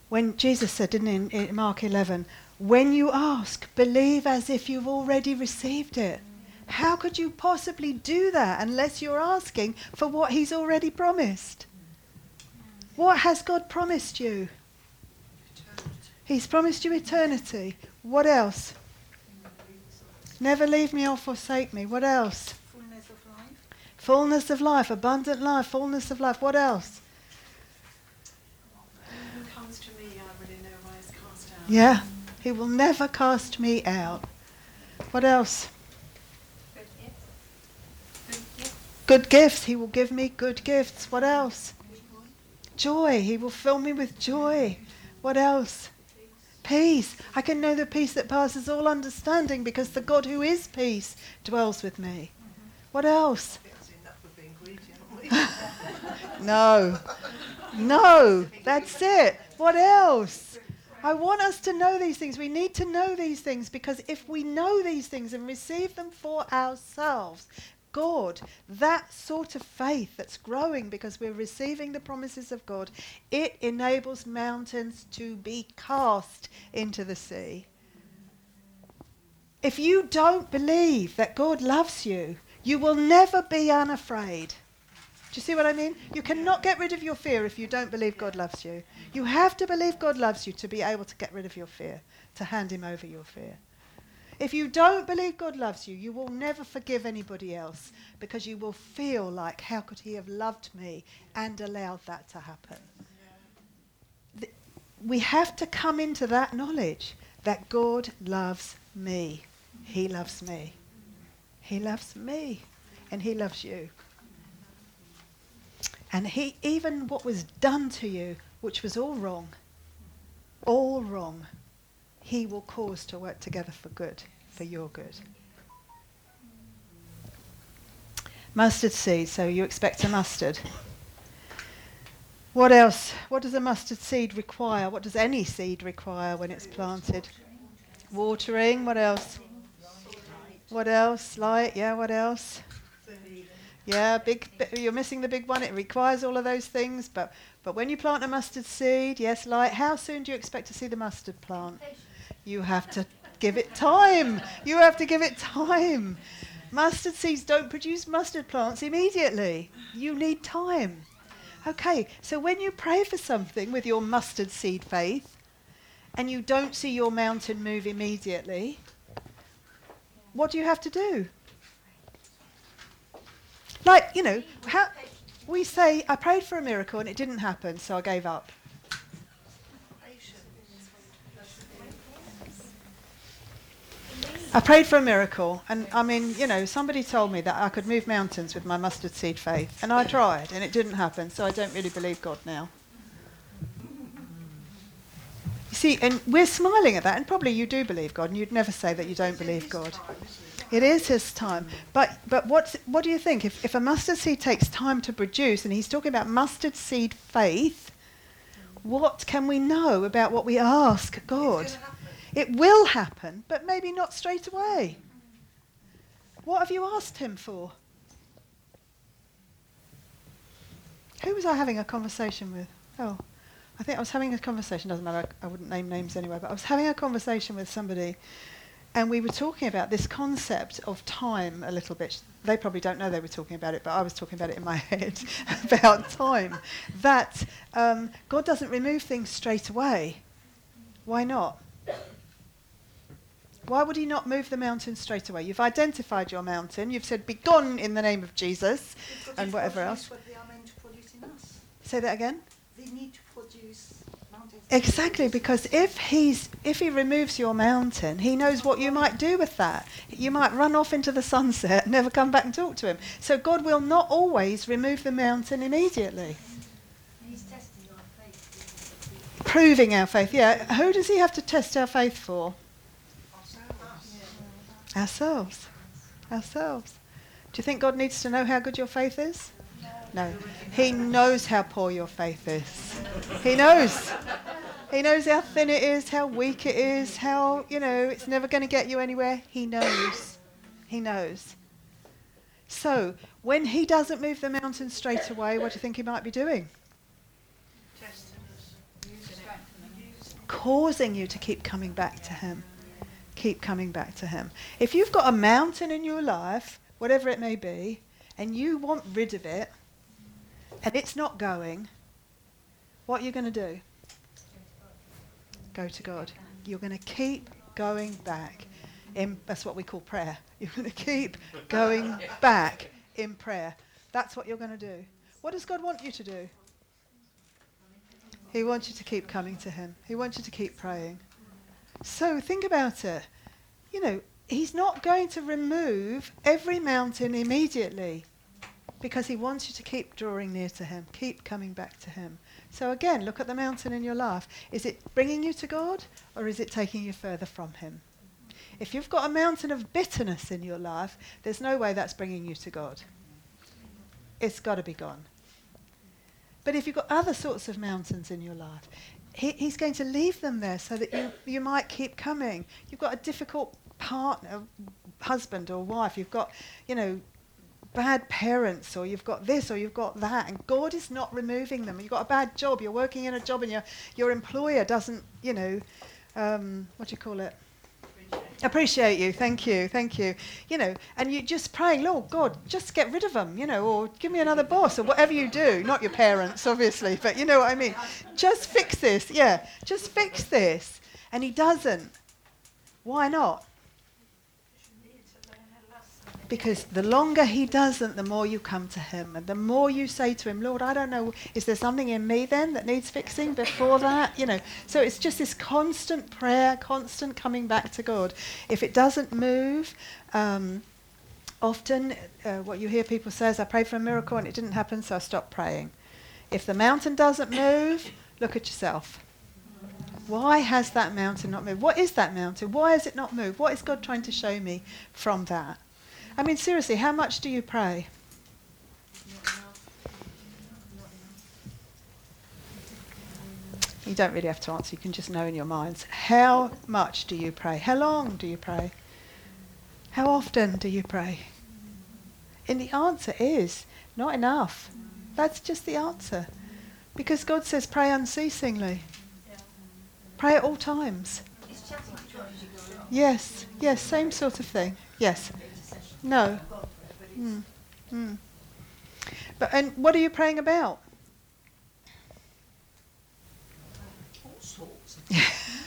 [0.09, 2.25] When Jesus said, didn't he, in, Mark 11,
[2.59, 6.21] when you ask, believe as if you've already received it.
[6.67, 11.67] How could you possibly do that unless you're asking for what He's already promised?
[12.97, 14.49] What has God promised you?
[16.25, 17.77] He's promised you eternity.
[18.01, 18.73] What else?
[20.41, 21.85] Never leave me or forsake me.
[21.85, 22.55] What else?
[24.05, 24.89] Fullness of life.
[24.89, 26.43] Fullness of life, abundant life, fullness of life.
[26.43, 27.01] What else?
[29.09, 31.71] Who comes to me, I will in no wise cast out.
[31.71, 32.01] Yeah,
[32.43, 34.25] He will never cast me out.
[35.11, 35.71] What else?
[36.75, 37.25] Good gifts.
[38.29, 38.75] Good gifts.
[39.07, 39.65] Good gifts.
[39.65, 41.11] He will give me good gifts.
[41.11, 41.73] What else?
[42.77, 43.23] Joy.
[43.23, 44.77] He will fill me with joy.
[45.23, 45.89] What else?
[46.63, 47.17] Peace.
[47.35, 51.17] I can know the peace that passes all understanding because the God who is peace
[51.43, 52.33] dwells with me.
[52.39, 52.69] Mm-hmm.
[52.93, 53.59] What else?
[56.45, 56.99] No.
[57.77, 58.47] No.
[58.65, 59.41] That's it.
[59.57, 60.59] What else?
[61.03, 62.39] I want us to know these things.
[62.39, 66.11] We need to know these things because if we know these things and receive them
[66.11, 67.47] for ourselves,
[67.93, 72.91] God, that sort of faith that's growing because we're receiving the promises of God,
[73.31, 77.67] it enables mountains to be cast into the sea.
[79.63, 84.55] If you don't believe that God loves you, you will never be unafraid.
[85.35, 85.97] Do you see what I mean?
[86.15, 88.85] You cannot get rid of your fear if you don't believe God loves you.
[89.13, 91.67] You have to believe God loves you to be able to get rid of your
[91.67, 92.01] fear,
[92.37, 93.59] to hand Him over your fear.
[94.39, 98.57] If you don't believe God loves you, you will never forgive anybody else because you
[98.57, 101.03] will feel like, how could He have loved me
[101.35, 102.79] and allowed that to happen?
[105.05, 109.43] We have to come into that knowledge that God loves me.
[109.83, 110.75] He loves me.
[111.61, 112.61] He loves me.
[113.11, 113.91] And He loves you.
[116.15, 119.49] And he, even what was done to you, which was all wrong,
[120.65, 121.49] all wrong,
[122.21, 125.17] he will cause to work together for good, for your good.
[128.55, 130.61] Mustard seed, so you expect a mustard.
[132.53, 133.13] What else?
[133.29, 134.89] What does a mustard seed require?
[134.89, 137.29] What does any seed require when it's planted?
[138.13, 138.85] Watering.
[138.85, 139.41] What else?
[140.69, 141.37] What else?
[141.37, 141.75] Light.
[141.75, 142.61] Yeah, what else?
[143.87, 144.49] Yeah, big.
[144.77, 145.63] You're missing the big one.
[145.63, 149.47] It requires all of those things, but but when you plant a mustard seed, yes,
[149.47, 149.73] light.
[149.73, 151.81] How soon do you expect to see the mustard plant?
[152.45, 153.07] You have to
[153.41, 154.41] give it time.
[154.65, 156.17] You have to give it time.
[156.71, 159.71] Mustard seeds don't produce mustard plants immediately.
[159.95, 161.03] You need time.
[161.67, 165.37] Okay, so when you pray for something with your mustard seed faith
[166.15, 168.79] and you don't see your mountain move immediately,
[170.35, 171.29] what do you have to do?
[173.85, 174.87] Like, you know, how
[175.47, 178.51] we say, I prayed for a miracle and it didn't happen, so I gave up.
[184.57, 187.69] I prayed for a miracle, and I mean, you know, somebody told me that I
[187.69, 191.29] could move mountains with my mustard seed faith, and I tried, and it didn't happen,
[191.29, 192.69] so I don't really believe God now.
[195.71, 198.53] You see, and we're smiling at that, and probably you do believe God, and you'd
[198.53, 199.93] never say that you don't believe God.
[200.75, 201.69] It is his time.
[201.93, 203.45] But but what's, what do you think?
[203.45, 207.15] If, if a mustard seed takes time to produce, and he's talking about mustard seed
[207.15, 207.93] faith,
[208.83, 211.71] what can we know about what we ask God?
[212.35, 214.97] It will happen, but maybe not straight away.
[216.43, 217.71] What have you asked him for?
[221.25, 222.67] Who was I having a conversation with?
[222.99, 223.17] Oh,
[223.79, 226.39] I think I was having a conversation, doesn't matter, I, I wouldn't name names anyway,
[226.41, 228.17] but I was having a conversation with somebody
[228.95, 232.21] and we were talking about this concept of time a little bit.
[232.45, 234.57] They probably don't know they were talking about it, but I was talking about it
[234.57, 235.21] in my head
[235.65, 236.57] about time.
[237.01, 240.19] That um, God doesn't remove things straight away.
[241.05, 241.61] Why not?
[243.67, 245.43] Why would he not move the mountain straight away?
[245.43, 246.91] You've identified your mountain.
[246.91, 248.95] You've said, "Be gone in the name of Jesus,"
[249.39, 250.11] and whatever else.
[250.11, 251.61] What they are meant to produce in us.
[251.83, 252.41] Say that again.
[252.77, 253.24] They need to.
[254.71, 259.37] Exactly, because if he's if he removes your mountain, he knows what you might do
[259.37, 259.87] with that.
[260.09, 262.99] You might run off into the sunset, and never come back and talk to him.
[263.21, 266.37] So God will not always remove the mountain immediately.
[267.29, 269.43] He's testing our faith.
[269.45, 270.33] Proving our faith.
[270.33, 270.65] Yeah.
[270.75, 272.55] Who does he have to test our faith for?
[274.97, 275.67] Ourselves.
[276.33, 276.95] Ourselves.
[277.53, 279.51] Do you think God needs to know how good your faith is?
[280.15, 280.33] No.
[280.73, 283.01] He knows how poor your faith is.
[283.43, 284.13] He knows.
[284.93, 288.47] He knows how thin it is, how weak it is, how, you know, it's never
[288.47, 289.43] going to get you anywhere.
[289.49, 290.39] He knows.
[290.87, 291.57] He knows.
[292.69, 296.23] So, when he doesn't move the mountain straight away, what do you think he might
[296.23, 296.69] be doing?
[300.47, 302.63] Causing you to keep coming back to him.
[303.35, 304.51] keep coming back to Him.
[304.79, 308.01] If you've got a mountain in your life, whatever it may be,
[308.39, 309.71] and you want rid of it,
[310.85, 311.89] and it's not going,
[313.07, 313.81] what are you going to do?
[315.73, 316.31] Go to God.
[316.67, 318.67] You're going to keep going back.
[319.15, 320.37] In, that's what we call prayer.
[320.61, 321.37] You're going to keep
[321.69, 323.75] going back in prayer.
[324.13, 325.05] That's what you're going to do.
[325.41, 326.49] What does God want you to do?
[328.53, 329.97] He wants you to keep coming to Him.
[330.07, 331.19] He wants you to keep praying.
[332.03, 333.23] So think about it.
[333.93, 338.25] You know, He's not going to remove every mountain immediately
[339.05, 342.39] because He wants you to keep drawing near to Him, keep coming back to Him.
[342.71, 344.49] So again, look at the mountain in your life.
[344.73, 346.03] Is it bringing you to God
[346.35, 348.01] or is it taking you further from Him?
[348.81, 352.47] If you've got a mountain of bitterness in your life, there's no way that's bringing
[352.47, 353.03] you to God.
[354.41, 355.27] It's got to be gone.
[356.65, 358.89] But if you've got other sorts of mountains in your life,
[359.35, 362.65] he, he's going to leave them there so that you, you might keep coming.
[362.89, 364.63] You've got a difficult partner,
[365.21, 366.17] husband or wife.
[366.17, 366.51] You've got,
[366.89, 367.21] you know,
[367.95, 371.87] bad parents or you've got this or you've got that and God is not removing
[371.87, 372.01] them.
[372.01, 372.83] You've got a bad job.
[372.83, 373.85] You're working in a job and your,
[374.17, 375.81] your employer doesn't, you know,
[376.37, 377.55] um, what do you call it?
[378.63, 380.35] appreciate you thank you thank you
[380.69, 383.85] you know and you just praying lord god just get rid of them you know
[383.85, 387.45] or give me another boss or whatever you do not your parents obviously but you
[387.45, 387.95] know what i mean
[388.37, 391.01] just fix this yeah just fix this
[391.33, 392.11] and he doesn't
[393.03, 393.67] why not
[396.49, 399.37] because the longer he doesn't, the more you come to him.
[399.37, 402.27] And the more you say to him, Lord, I don't know, is there something in
[402.27, 404.39] me then that needs fixing before that?
[404.39, 408.35] You know, so it's just this constant prayer, constant coming back to God.
[408.69, 409.95] If it doesn't move,
[410.33, 410.83] um,
[411.63, 412.15] often
[412.45, 414.73] uh, what you hear people say is, I prayed for a miracle and it didn't
[414.73, 415.91] happen, so I stopped praying.
[416.51, 419.19] If the mountain doesn't move, look at yourself.
[420.27, 421.83] Why has that mountain not moved?
[421.83, 422.73] What is that mountain?
[422.73, 423.59] Why has it not moved?
[423.59, 424.83] What is God trying to show me
[425.13, 425.79] from that?
[426.37, 428.09] I mean, seriously, how much do you pray?
[434.07, 436.05] You don't really have to answer, you can just know in your minds.
[436.05, 437.79] How much do you pray?
[437.79, 438.91] How long do you pray?
[440.11, 441.41] How often do you pray?
[442.69, 444.91] And the answer is not enough.
[445.37, 446.47] That's just the answer.
[447.17, 449.01] Because God says pray unceasingly.
[450.37, 451.43] Pray at all times.
[453.11, 454.97] Yes, yes, same sort of thing.
[455.19, 455.51] Yes.
[456.25, 456.59] No.
[457.39, 457.63] Mm.
[458.13, 458.39] Mm.
[459.59, 461.01] But and what are you praying about?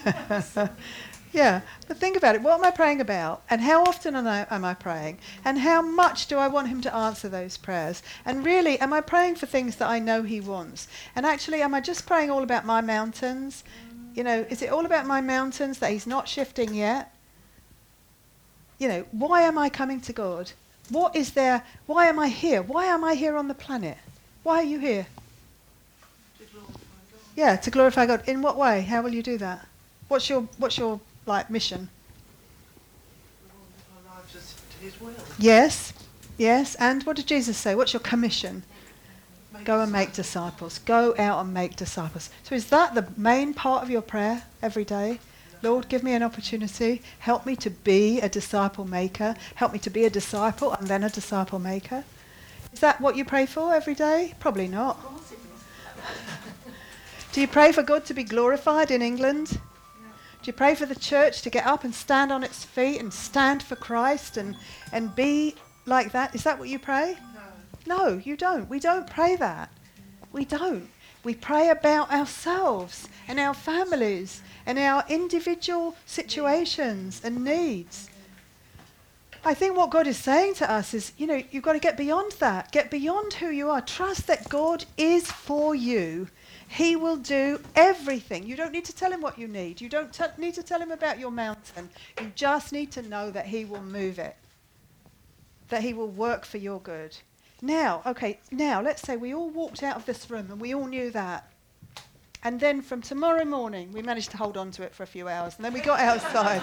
[1.30, 2.42] Yeah, but think about it.
[2.42, 3.42] What am I praying about?
[3.50, 5.18] And how often am I, am I praying?
[5.44, 8.02] And how much do I want Him to answer those prayers?
[8.24, 10.88] And really, am I praying for things that I know He wants?
[11.14, 13.62] And actually, am I just praying all about my mountains?
[14.14, 17.14] You know, is it all about my mountains that He's not shifting yet?
[18.78, 20.52] You know, why am I coming to God?
[20.90, 21.62] What is there?
[21.86, 22.62] Why am I here?
[22.62, 23.98] Why am I here on the planet?
[24.42, 25.06] Why are you here?
[27.36, 28.26] Yeah, to glorify God.
[28.26, 28.82] In what way?
[28.82, 29.66] How will you do that?
[30.08, 31.88] What's your what's your like mission?
[35.38, 35.92] Yes.
[36.36, 36.74] Yes.
[36.76, 37.74] And what did Jesus say?
[37.74, 38.62] What's your commission?
[39.64, 40.78] Go and make disciples.
[40.78, 42.30] Go out and make disciples.
[42.44, 45.18] So is that the main part of your prayer every day?
[45.62, 47.02] Lord, give me an opportunity.
[47.18, 49.34] Help me to be a disciple maker.
[49.54, 52.04] Help me to be a disciple and then a disciple maker.
[52.72, 54.34] Is that what you pray for every day?
[54.38, 55.00] Probably not.
[57.32, 59.48] Do you pray for God to be glorified in England?
[59.50, 63.12] Do you pray for the church to get up and stand on its feet and
[63.12, 64.56] stand for Christ and,
[64.92, 65.54] and be
[65.84, 66.34] like that?
[66.34, 67.16] Is that what you pray?
[67.86, 67.96] No.
[67.96, 68.68] No, you don't.
[68.68, 69.70] We don't pray that.
[70.32, 70.88] We don't.
[71.24, 78.10] We pray about ourselves and our families and our individual situations and needs.
[79.42, 81.96] I think what God is saying to us is, you know, you've got to get
[81.96, 82.70] beyond that.
[82.70, 83.80] Get beyond who you are.
[83.80, 86.28] Trust that God is for you.
[86.68, 88.46] He will do everything.
[88.46, 89.80] You don't need to tell him what you need.
[89.80, 91.88] You don't t- need to tell him about your mountain.
[92.20, 94.36] You just need to know that he will move it.
[95.70, 97.16] That he will work for your good.
[97.62, 100.86] Now, okay, now let's say we all walked out of this room and we all
[100.86, 101.50] knew that.
[102.44, 105.28] And then from tomorrow morning, we managed to hold on to it for a few
[105.28, 105.56] hours.
[105.56, 106.62] And then we got outside.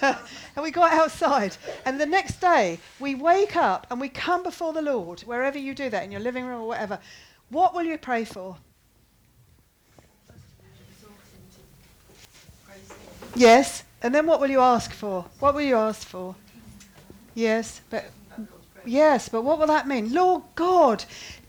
[0.02, 1.56] and we got outside.
[1.84, 5.74] And the next day, we wake up and we come before the Lord, wherever you
[5.74, 7.00] do that, in your living room or whatever.
[7.50, 8.56] What will you pray for?
[13.34, 13.84] Yes.
[14.02, 15.24] And then what will you ask for?
[15.40, 16.36] What will you ask for?
[17.34, 18.04] Yes, but
[18.84, 20.12] yes, but what will that mean?
[20.12, 21.04] Lord God,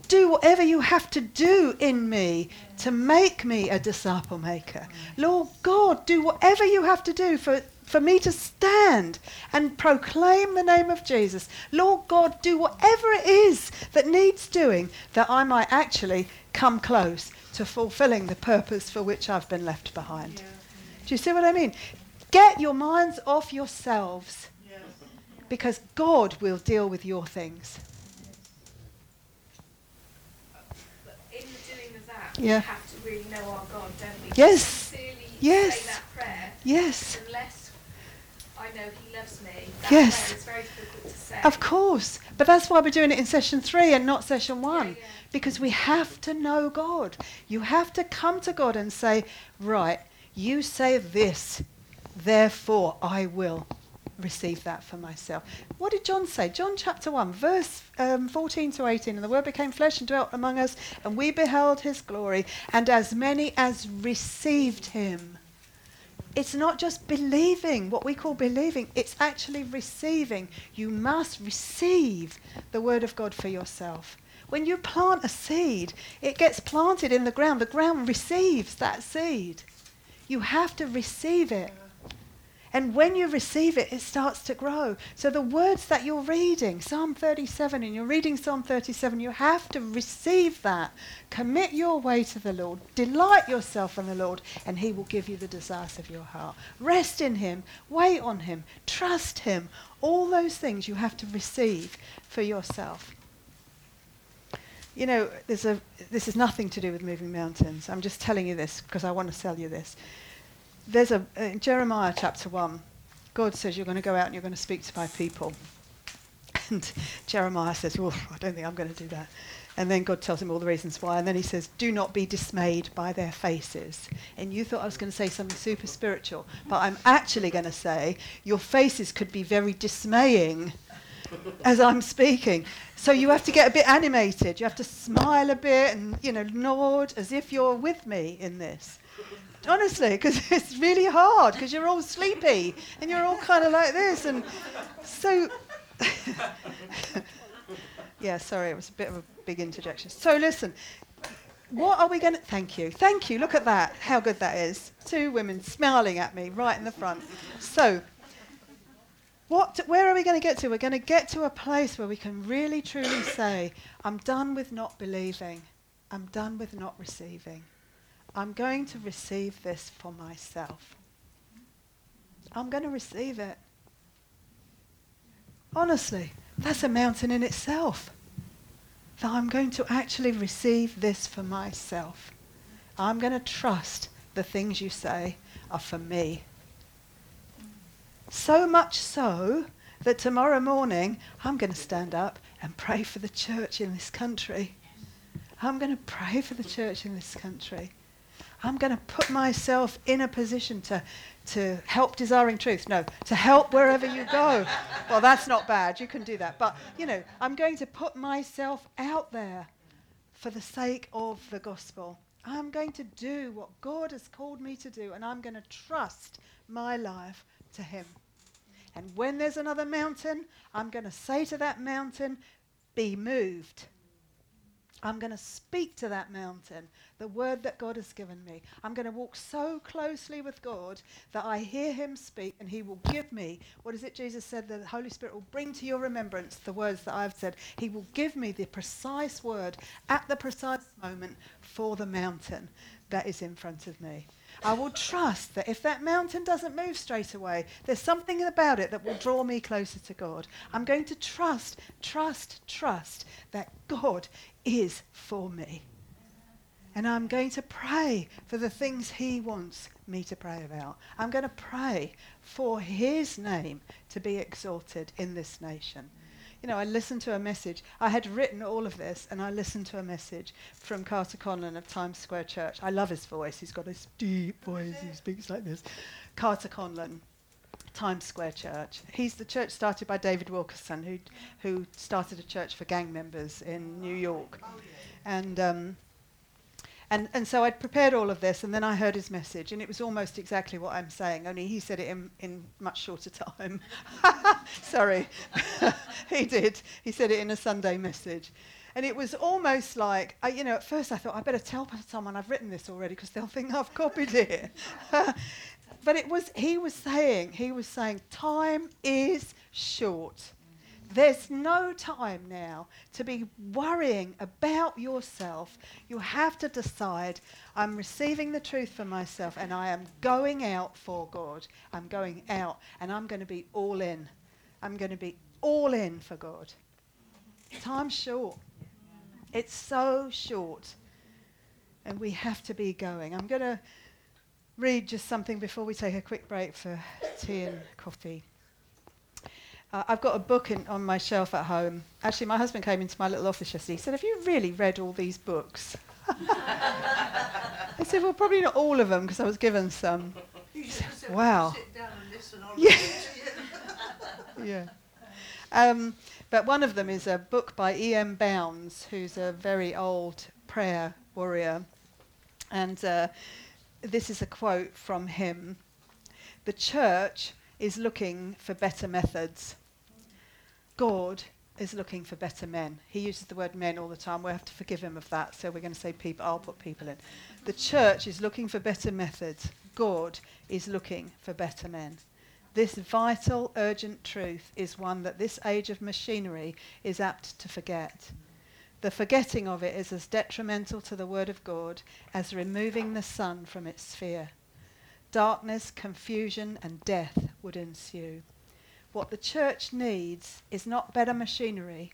[0.10, 2.49] do whatever you have to do in me
[2.80, 4.88] to make me a disciple maker.
[5.16, 9.18] Lord God, do whatever you have to do for for me to stand
[9.51, 11.49] and proclaim the name of Jesus.
[11.72, 17.32] Lord God, do whatever it is that needs doing that I might actually come close
[17.53, 20.36] to fulfilling the purpose for which I've been left behind.
[20.36, 20.45] Yeah.
[21.07, 21.74] Do you see what I mean?
[22.30, 24.49] Get your minds off yourselves
[25.49, 27.80] because God will deal with your things.
[31.03, 32.60] But in the doing of that, Yeah.
[32.60, 34.32] we have to really know our God, don't we?
[34.36, 34.64] Yes.
[34.64, 35.80] Sincerely Yes.
[35.80, 36.52] say that prayer.
[36.64, 37.18] Yes.
[37.28, 37.72] Unless
[38.58, 39.50] I know He loves me,
[39.82, 40.26] that Yes.
[40.28, 41.42] prayer is very difficult to say.
[41.44, 42.20] Of course.
[42.38, 44.96] But that's why we're doing it in session three and not session one.
[45.00, 45.06] yeah.
[45.32, 47.18] Because we have to know God.
[47.48, 49.26] You have to come to God and say,
[49.60, 50.00] right,
[50.34, 51.62] you say this,
[52.16, 53.68] therefore I will
[54.18, 55.43] receive that for myself.
[55.78, 56.49] What did John say?
[56.49, 59.16] John chapter 1, verse um, 14 to 18.
[59.16, 62.89] And the Word became flesh and dwelt among us, and we beheld his glory, and
[62.89, 65.38] as many as received him.
[66.36, 70.47] It's not just believing, what we call believing, it's actually receiving.
[70.76, 72.38] You must receive
[72.72, 74.18] the Word of God for yourself.
[74.49, 77.62] When you plant a seed, it gets planted in the ground.
[77.62, 79.64] The ground receives that seed.
[80.28, 81.72] You have to receive it.
[82.72, 84.95] And when you receive it, it starts to grow.
[85.15, 89.67] So the words that you're reading, Psalm 37, and you're reading Psalm 37, you have
[89.70, 90.91] to receive that.
[91.32, 92.80] Commit your way to the Lord.
[92.93, 96.55] Delight yourself in the Lord, and He will give you the desires of your heart.
[96.80, 97.63] Rest in Him.
[97.89, 98.63] Wait on Him.
[98.86, 99.70] Trust Him.
[100.01, 101.97] All those things you have to receive
[102.28, 103.15] for yourself.
[104.95, 105.80] You know, a,
[106.11, 107.89] this is nothing to do with moving mountains.
[107.89, 109.95] I'm just telling you this because I want to sell you this
[110.90, 112.82] there's a uh, in Jeremiah chapter one,
[113.34, 115.54] God says you're going to go out and you're going to speak to my people,
[116.70, 116.92] and
[117.28, 119.28] Jeremiah says, "Oh, I don't think I'm going to do that."
[119.78, 122.14] And then God tells him all the reasons why, and then he says, "Do not
[122.14, 125.88] be dismayed by their faces." And you thought I was going to say something super
[125.88, 130.74] spiritual, but I'm actually going to say your faces could be very dismaying
[131.64, 132.66] as I'm speaking.
[132.96, 134.60] So you have to get a bit animated.
[134.60, 138.38] You have to smile a bit and you know nod as if you're with me
[138.40, 138.99] in this.
[139.68, 143.93] Honestly, because it's really hard because you're all sleepy and you're all kind of like
[143.93, 144.26] this.
[144.26, 144.43] And
[145.03, 145.49] so,
[148.20, 150.10] yeah, sorry, it was a bit of a big interjection.
[150.10, 150.74] So, listen,
[151.72, 152.39] what are we going to.
[152.41, 152.89] Thank you.
[152.89, 153.38] Thank you.
[153.38, 153.95] Look at that.
[153.99, 154.91] How good that is.
[155.05, 157.22] Two women smiling at me right in the front.
[157.60, 158.01] So,
[159.49, 160.70] what, where are we going to get to?
[160.70, 164.55] We're going to get to a place where we can really truly say, I'm done
[164.55, 165.62] with not believing.
[166.12, 167.64] I'm done with not receiving.
[168.36, 170.95] I'm going to receive this for myself.
[172.51, 173.57] I'm going to receive it.
[175.75, 178.11] Honestly, that's a mountain in itself.
[179.21, 182.32] That I'm going to actually receive this for myself.
[182.97, 185.36] I'm going to trust the things you say
[185.69, 186.43] are for me.
[188.30, 189.65] So much so
[190.03, 194.09] that tomorrow morning I'm going to stand up and pray for the church in this
[194.09, 194.75] country.
[195.61, 197.91] I'm going to pray for the church in this country.
[198.64, 201.01] I'm going to put myself in a position to,
[201.47, 202.89] to help desiring truth.
[202.89, 204.66] No, to help wherever you go.
[205.10, 205.99] Well, that's not bad.
[205.99, 206.60] You can do that.
[206.60, 209.68] But, you know, I'm going to put myself out there
[210.34, 212.20] for the sake of the gospel.
[212.45, 215.64] I'm going to do what God has called me to do, and I'm going to
[215.70, 218.05] trust my life to Him.
[218.95, 222.38] And when there's another mountain, I'm going to say to that mountain,
[222.95, 223.86] be moved.
[225.04, 226.88] I'm going to speak to that mountain
[227.20, 228.62] the word that God has given me.
[228.84, 231.02] I'm going to walk so closely with God
[231.34, 234.68] that I hear him speak and he will give me, what is it Jesus said?
[234.68, 237.56] The Holy Spirit will bring to your remembrance the words that I've said.
[237.78, 239.78] He will give me the precise word
[240.08, 242.70] at the precise moment for the mountain
[243.10, 244.28] that is in front of me.
[244.64, 248.91] I will trust that if that mountain doesn't move straight away, there's something about it
[248.91, 250.47] that will draw me closer to God.
[250.74, 254.28] I'm going to trust, trust, trust that God
[254.66, 255.84] is for me.
[256.95, 260.97] And I'm going to pray for the things He wants me to pray about.
[261.18, 266.10] I'm going to pray for His name to be exalted in this nation.
[266.62, 267.84] You know, I listened to a message.
[268.01, 271.78] I had written all of this, and I listened to a message from Carter Conlon
[271.78, 272.80] of Times Square Church.
[272.84, 273.60] I love his voice.
[273.60, 274.95] He's got this deep voice.
[275.01, 275.84] He speaks like this.
[276.36, 277.22] Carter Conlon,
[277.93, 279.01] Times Square Church.
[279.14, 281.20] He's the church started by David Wilkerson, who
[281.60, 284.60] who started a church for gang members in New York,
[285.26, 285.60] and.
[285.60, 285.97] Um,
[287.12, 289.82] and, and so I'd prepared all of this, and then I heard his message, and
[289.82, 293.30] it was almost exactly what I'm saying, only he said it in, in much shorter
[293.30, 293.82] time.
[294.82, 295.28] Sorry.
[296.30, 296.82] he did.
[297.03, 298.51] He said it in a Sunday message.
[298.95, 301.88] And it was almost like, I, you know, at first I thought, I better tell
[302.07, 304.72] someone I've written this already because they'll think I've copied it.
[306.03, 310.53] but it was he was saying he was saying time is short.
[311.12, 315.76] There's no time now to be worrying about yourself.
[316.07, 317.41] You have to decide
[317.76, 321.68] I'm receiving the truth for myself and I am going out for God.
[321.93, 324.30] I'm going out and I'm going to be all in.
[324.84, 326.72] I'm going to be all in for God.
[327.82, 328.57] Time's short.
[329.51, 330.93] It's so short.
[332.05, 333.34] And we have to be going.
[333.34, 333.80] I'm going to
[334.78, 336.99] read just something before we take a quick break for
[337.39, 338.43] tea and coffee.
[339.92, 342.04] Uh, I've got a book in, on my shelf at home.
[342.24, 343.96] Actually, my husband came into my little office yesterday.
[343.96, 345.98] He said, Have you really read all these books?
[346.30, 350.34] I said, Well, probably not all of them because I was given some.
[350.90, 351.72] Said, Wow.
[351.76, 352.60] Sit down and listen.
[352.64, 352.90] I'll Yeah.
[352.92, 353.16] read
[354.58, 354.68] to you.
[354.70, 354.86] yeah.
[355.72, 356.16] Um,
[356.52, 358.36] but one of them is a book by E.M.
[358.36, 361.84] Bounds, who's a very old prayer warrior.
[362.72, 363.28] And uh,
[364.02, 365.78] this is a quote from him
[366.66, 369.76] The church is looking for better methods.
[371.00, 371.41] God
[371.78, 373.00] is looking for better men.
[373.08, 374.43] He uses the word men all the time.
[374.43, 375.56] We have to forgive him of that.
[375.56, 376.45] So we're going to say people.
[376.45, 377.16] I'll put people in.
[377.64, 379.70] The church is looking for better methods.
[379.95, 380.38] God
[380.68, 382.18] is looking for better men.
[382.74, 386.76] This vital, urgent truth is one that this age of machinery
[387.06, 388.32] is apt to forget.
[389.00, 392.02] The forgetting of it is as detrimental to the Word of God
[392.34, 394.50] as removing the sun from its sphere.
[395.32, 398.41] Darkness, confusion, and death would ensue.
[399.12, 402.12] What the church needs is not better machinery,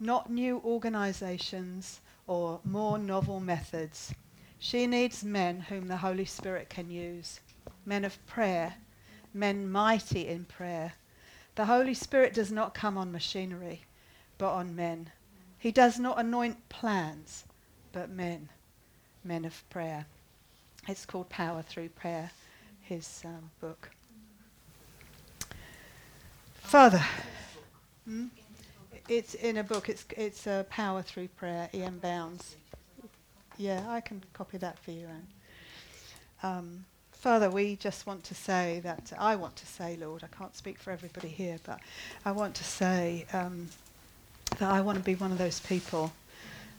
[0.00, 4.14] not new organizations or more novel methods.
[4.58, 7.40] She needs men whom the Holy Spirit can use,
[7.84, 8.76] men of prayer,
[9.34, 10.94] men mighty in prayer.
[11.56, 13.82] The Holy Spirit does not come on machinery,
[14.38, 15.10] but on men.
[15.58, 17.44] He does not anoint plans,
[17.92, 18.48] but men,
[19.22, 20.06] men of prayer.
[20.88, 22.30] It's called Power Through Prayer,
[22.80, 23.90] his um, book.
[26.64, 27.02] Father,
[28.04, 28.26] hmm?
[29.08, 29.88] it's in a book.
[29.88, 31.98] It's it's uh, Power Through Prayer, E.M.
[31.98, 32.56] Bounds.
[33.58, 35.26] Yeah, I can copy that for you, Anne.
[36.42, 40.56] Um, Father, we just want to say that I want to say, Lord, I can't
[40.56, 41.78] speak for everybody here, but
[42.24, 43.68] I want to say um,
[44.58, 46.12] that I want to be one of those people.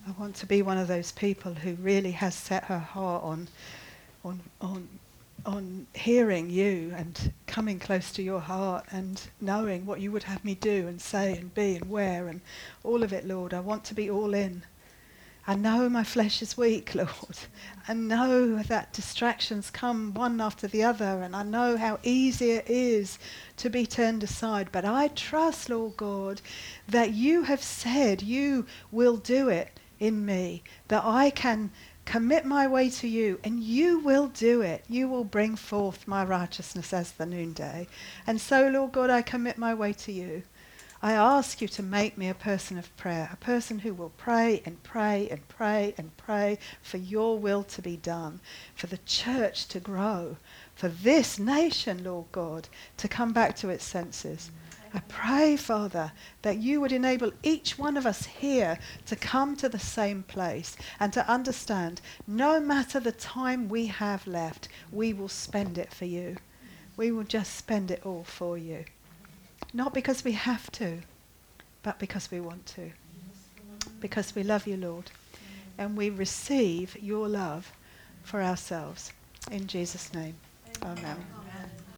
[0.07, 3.47] I want to be one of those people who really has set her heart on,
[4.25, 4.89] on, on,
[5.45, 10.43] on hearing you and coming close to your heart and knowing what you would have
[10.43, 12.41] me do and say and be and wear and
[12.83, 13.53] all of it, Lord.
[13.53, 14.63] I want to be all in.
[15.47, 17.37] I know my flesh is weak, Lord.
[17.87, 22.67] I know that distractions come one after the other, and I know how easy it
[22.67, 23.19] is
[23.57, 24.69] to be turned aside.
[24.71, 26.41] But I trust, Lord God,
[26.87, 31.69] that you have said you will do it in me, that I can
[32.05, 34.85] commit my way to you, and you will do it.
[34.87, 37.87] You will bring forth my righteousness as the noonday.
[38.25, 40.43] And so, Lord God, I commit my way to you.
[41.01, 44.61] I ask you to make me a person of prayer, a person who will pray
[44.65, 48.39] and pray and pray and pray for your will to be done,
[48.75, 50.37] for the church to grow,
[50.73, 54.49] for this nation, Lord God, to come back to its senses.
[54.95, 59.67] I pray, Father, that you would enable each one of us here to come to
[59.67, 65.27] the same place and to understand no matter the time we have left, we will
[65.27, 66.37] spend it for you.
[66.95, 68.85] We will just spend it all for you.
[69.73, 70.99] Not because we have to,
[71.83, 72.91] but because we want to.
[73.99, 75.11] Because we love you, Lord.
[75.77, 77.69] And we receive your love
[78.23, 79.11] for ourselves.
[79.51, 80.35] In Jesus' name.
[80.81, 81.17] Amen.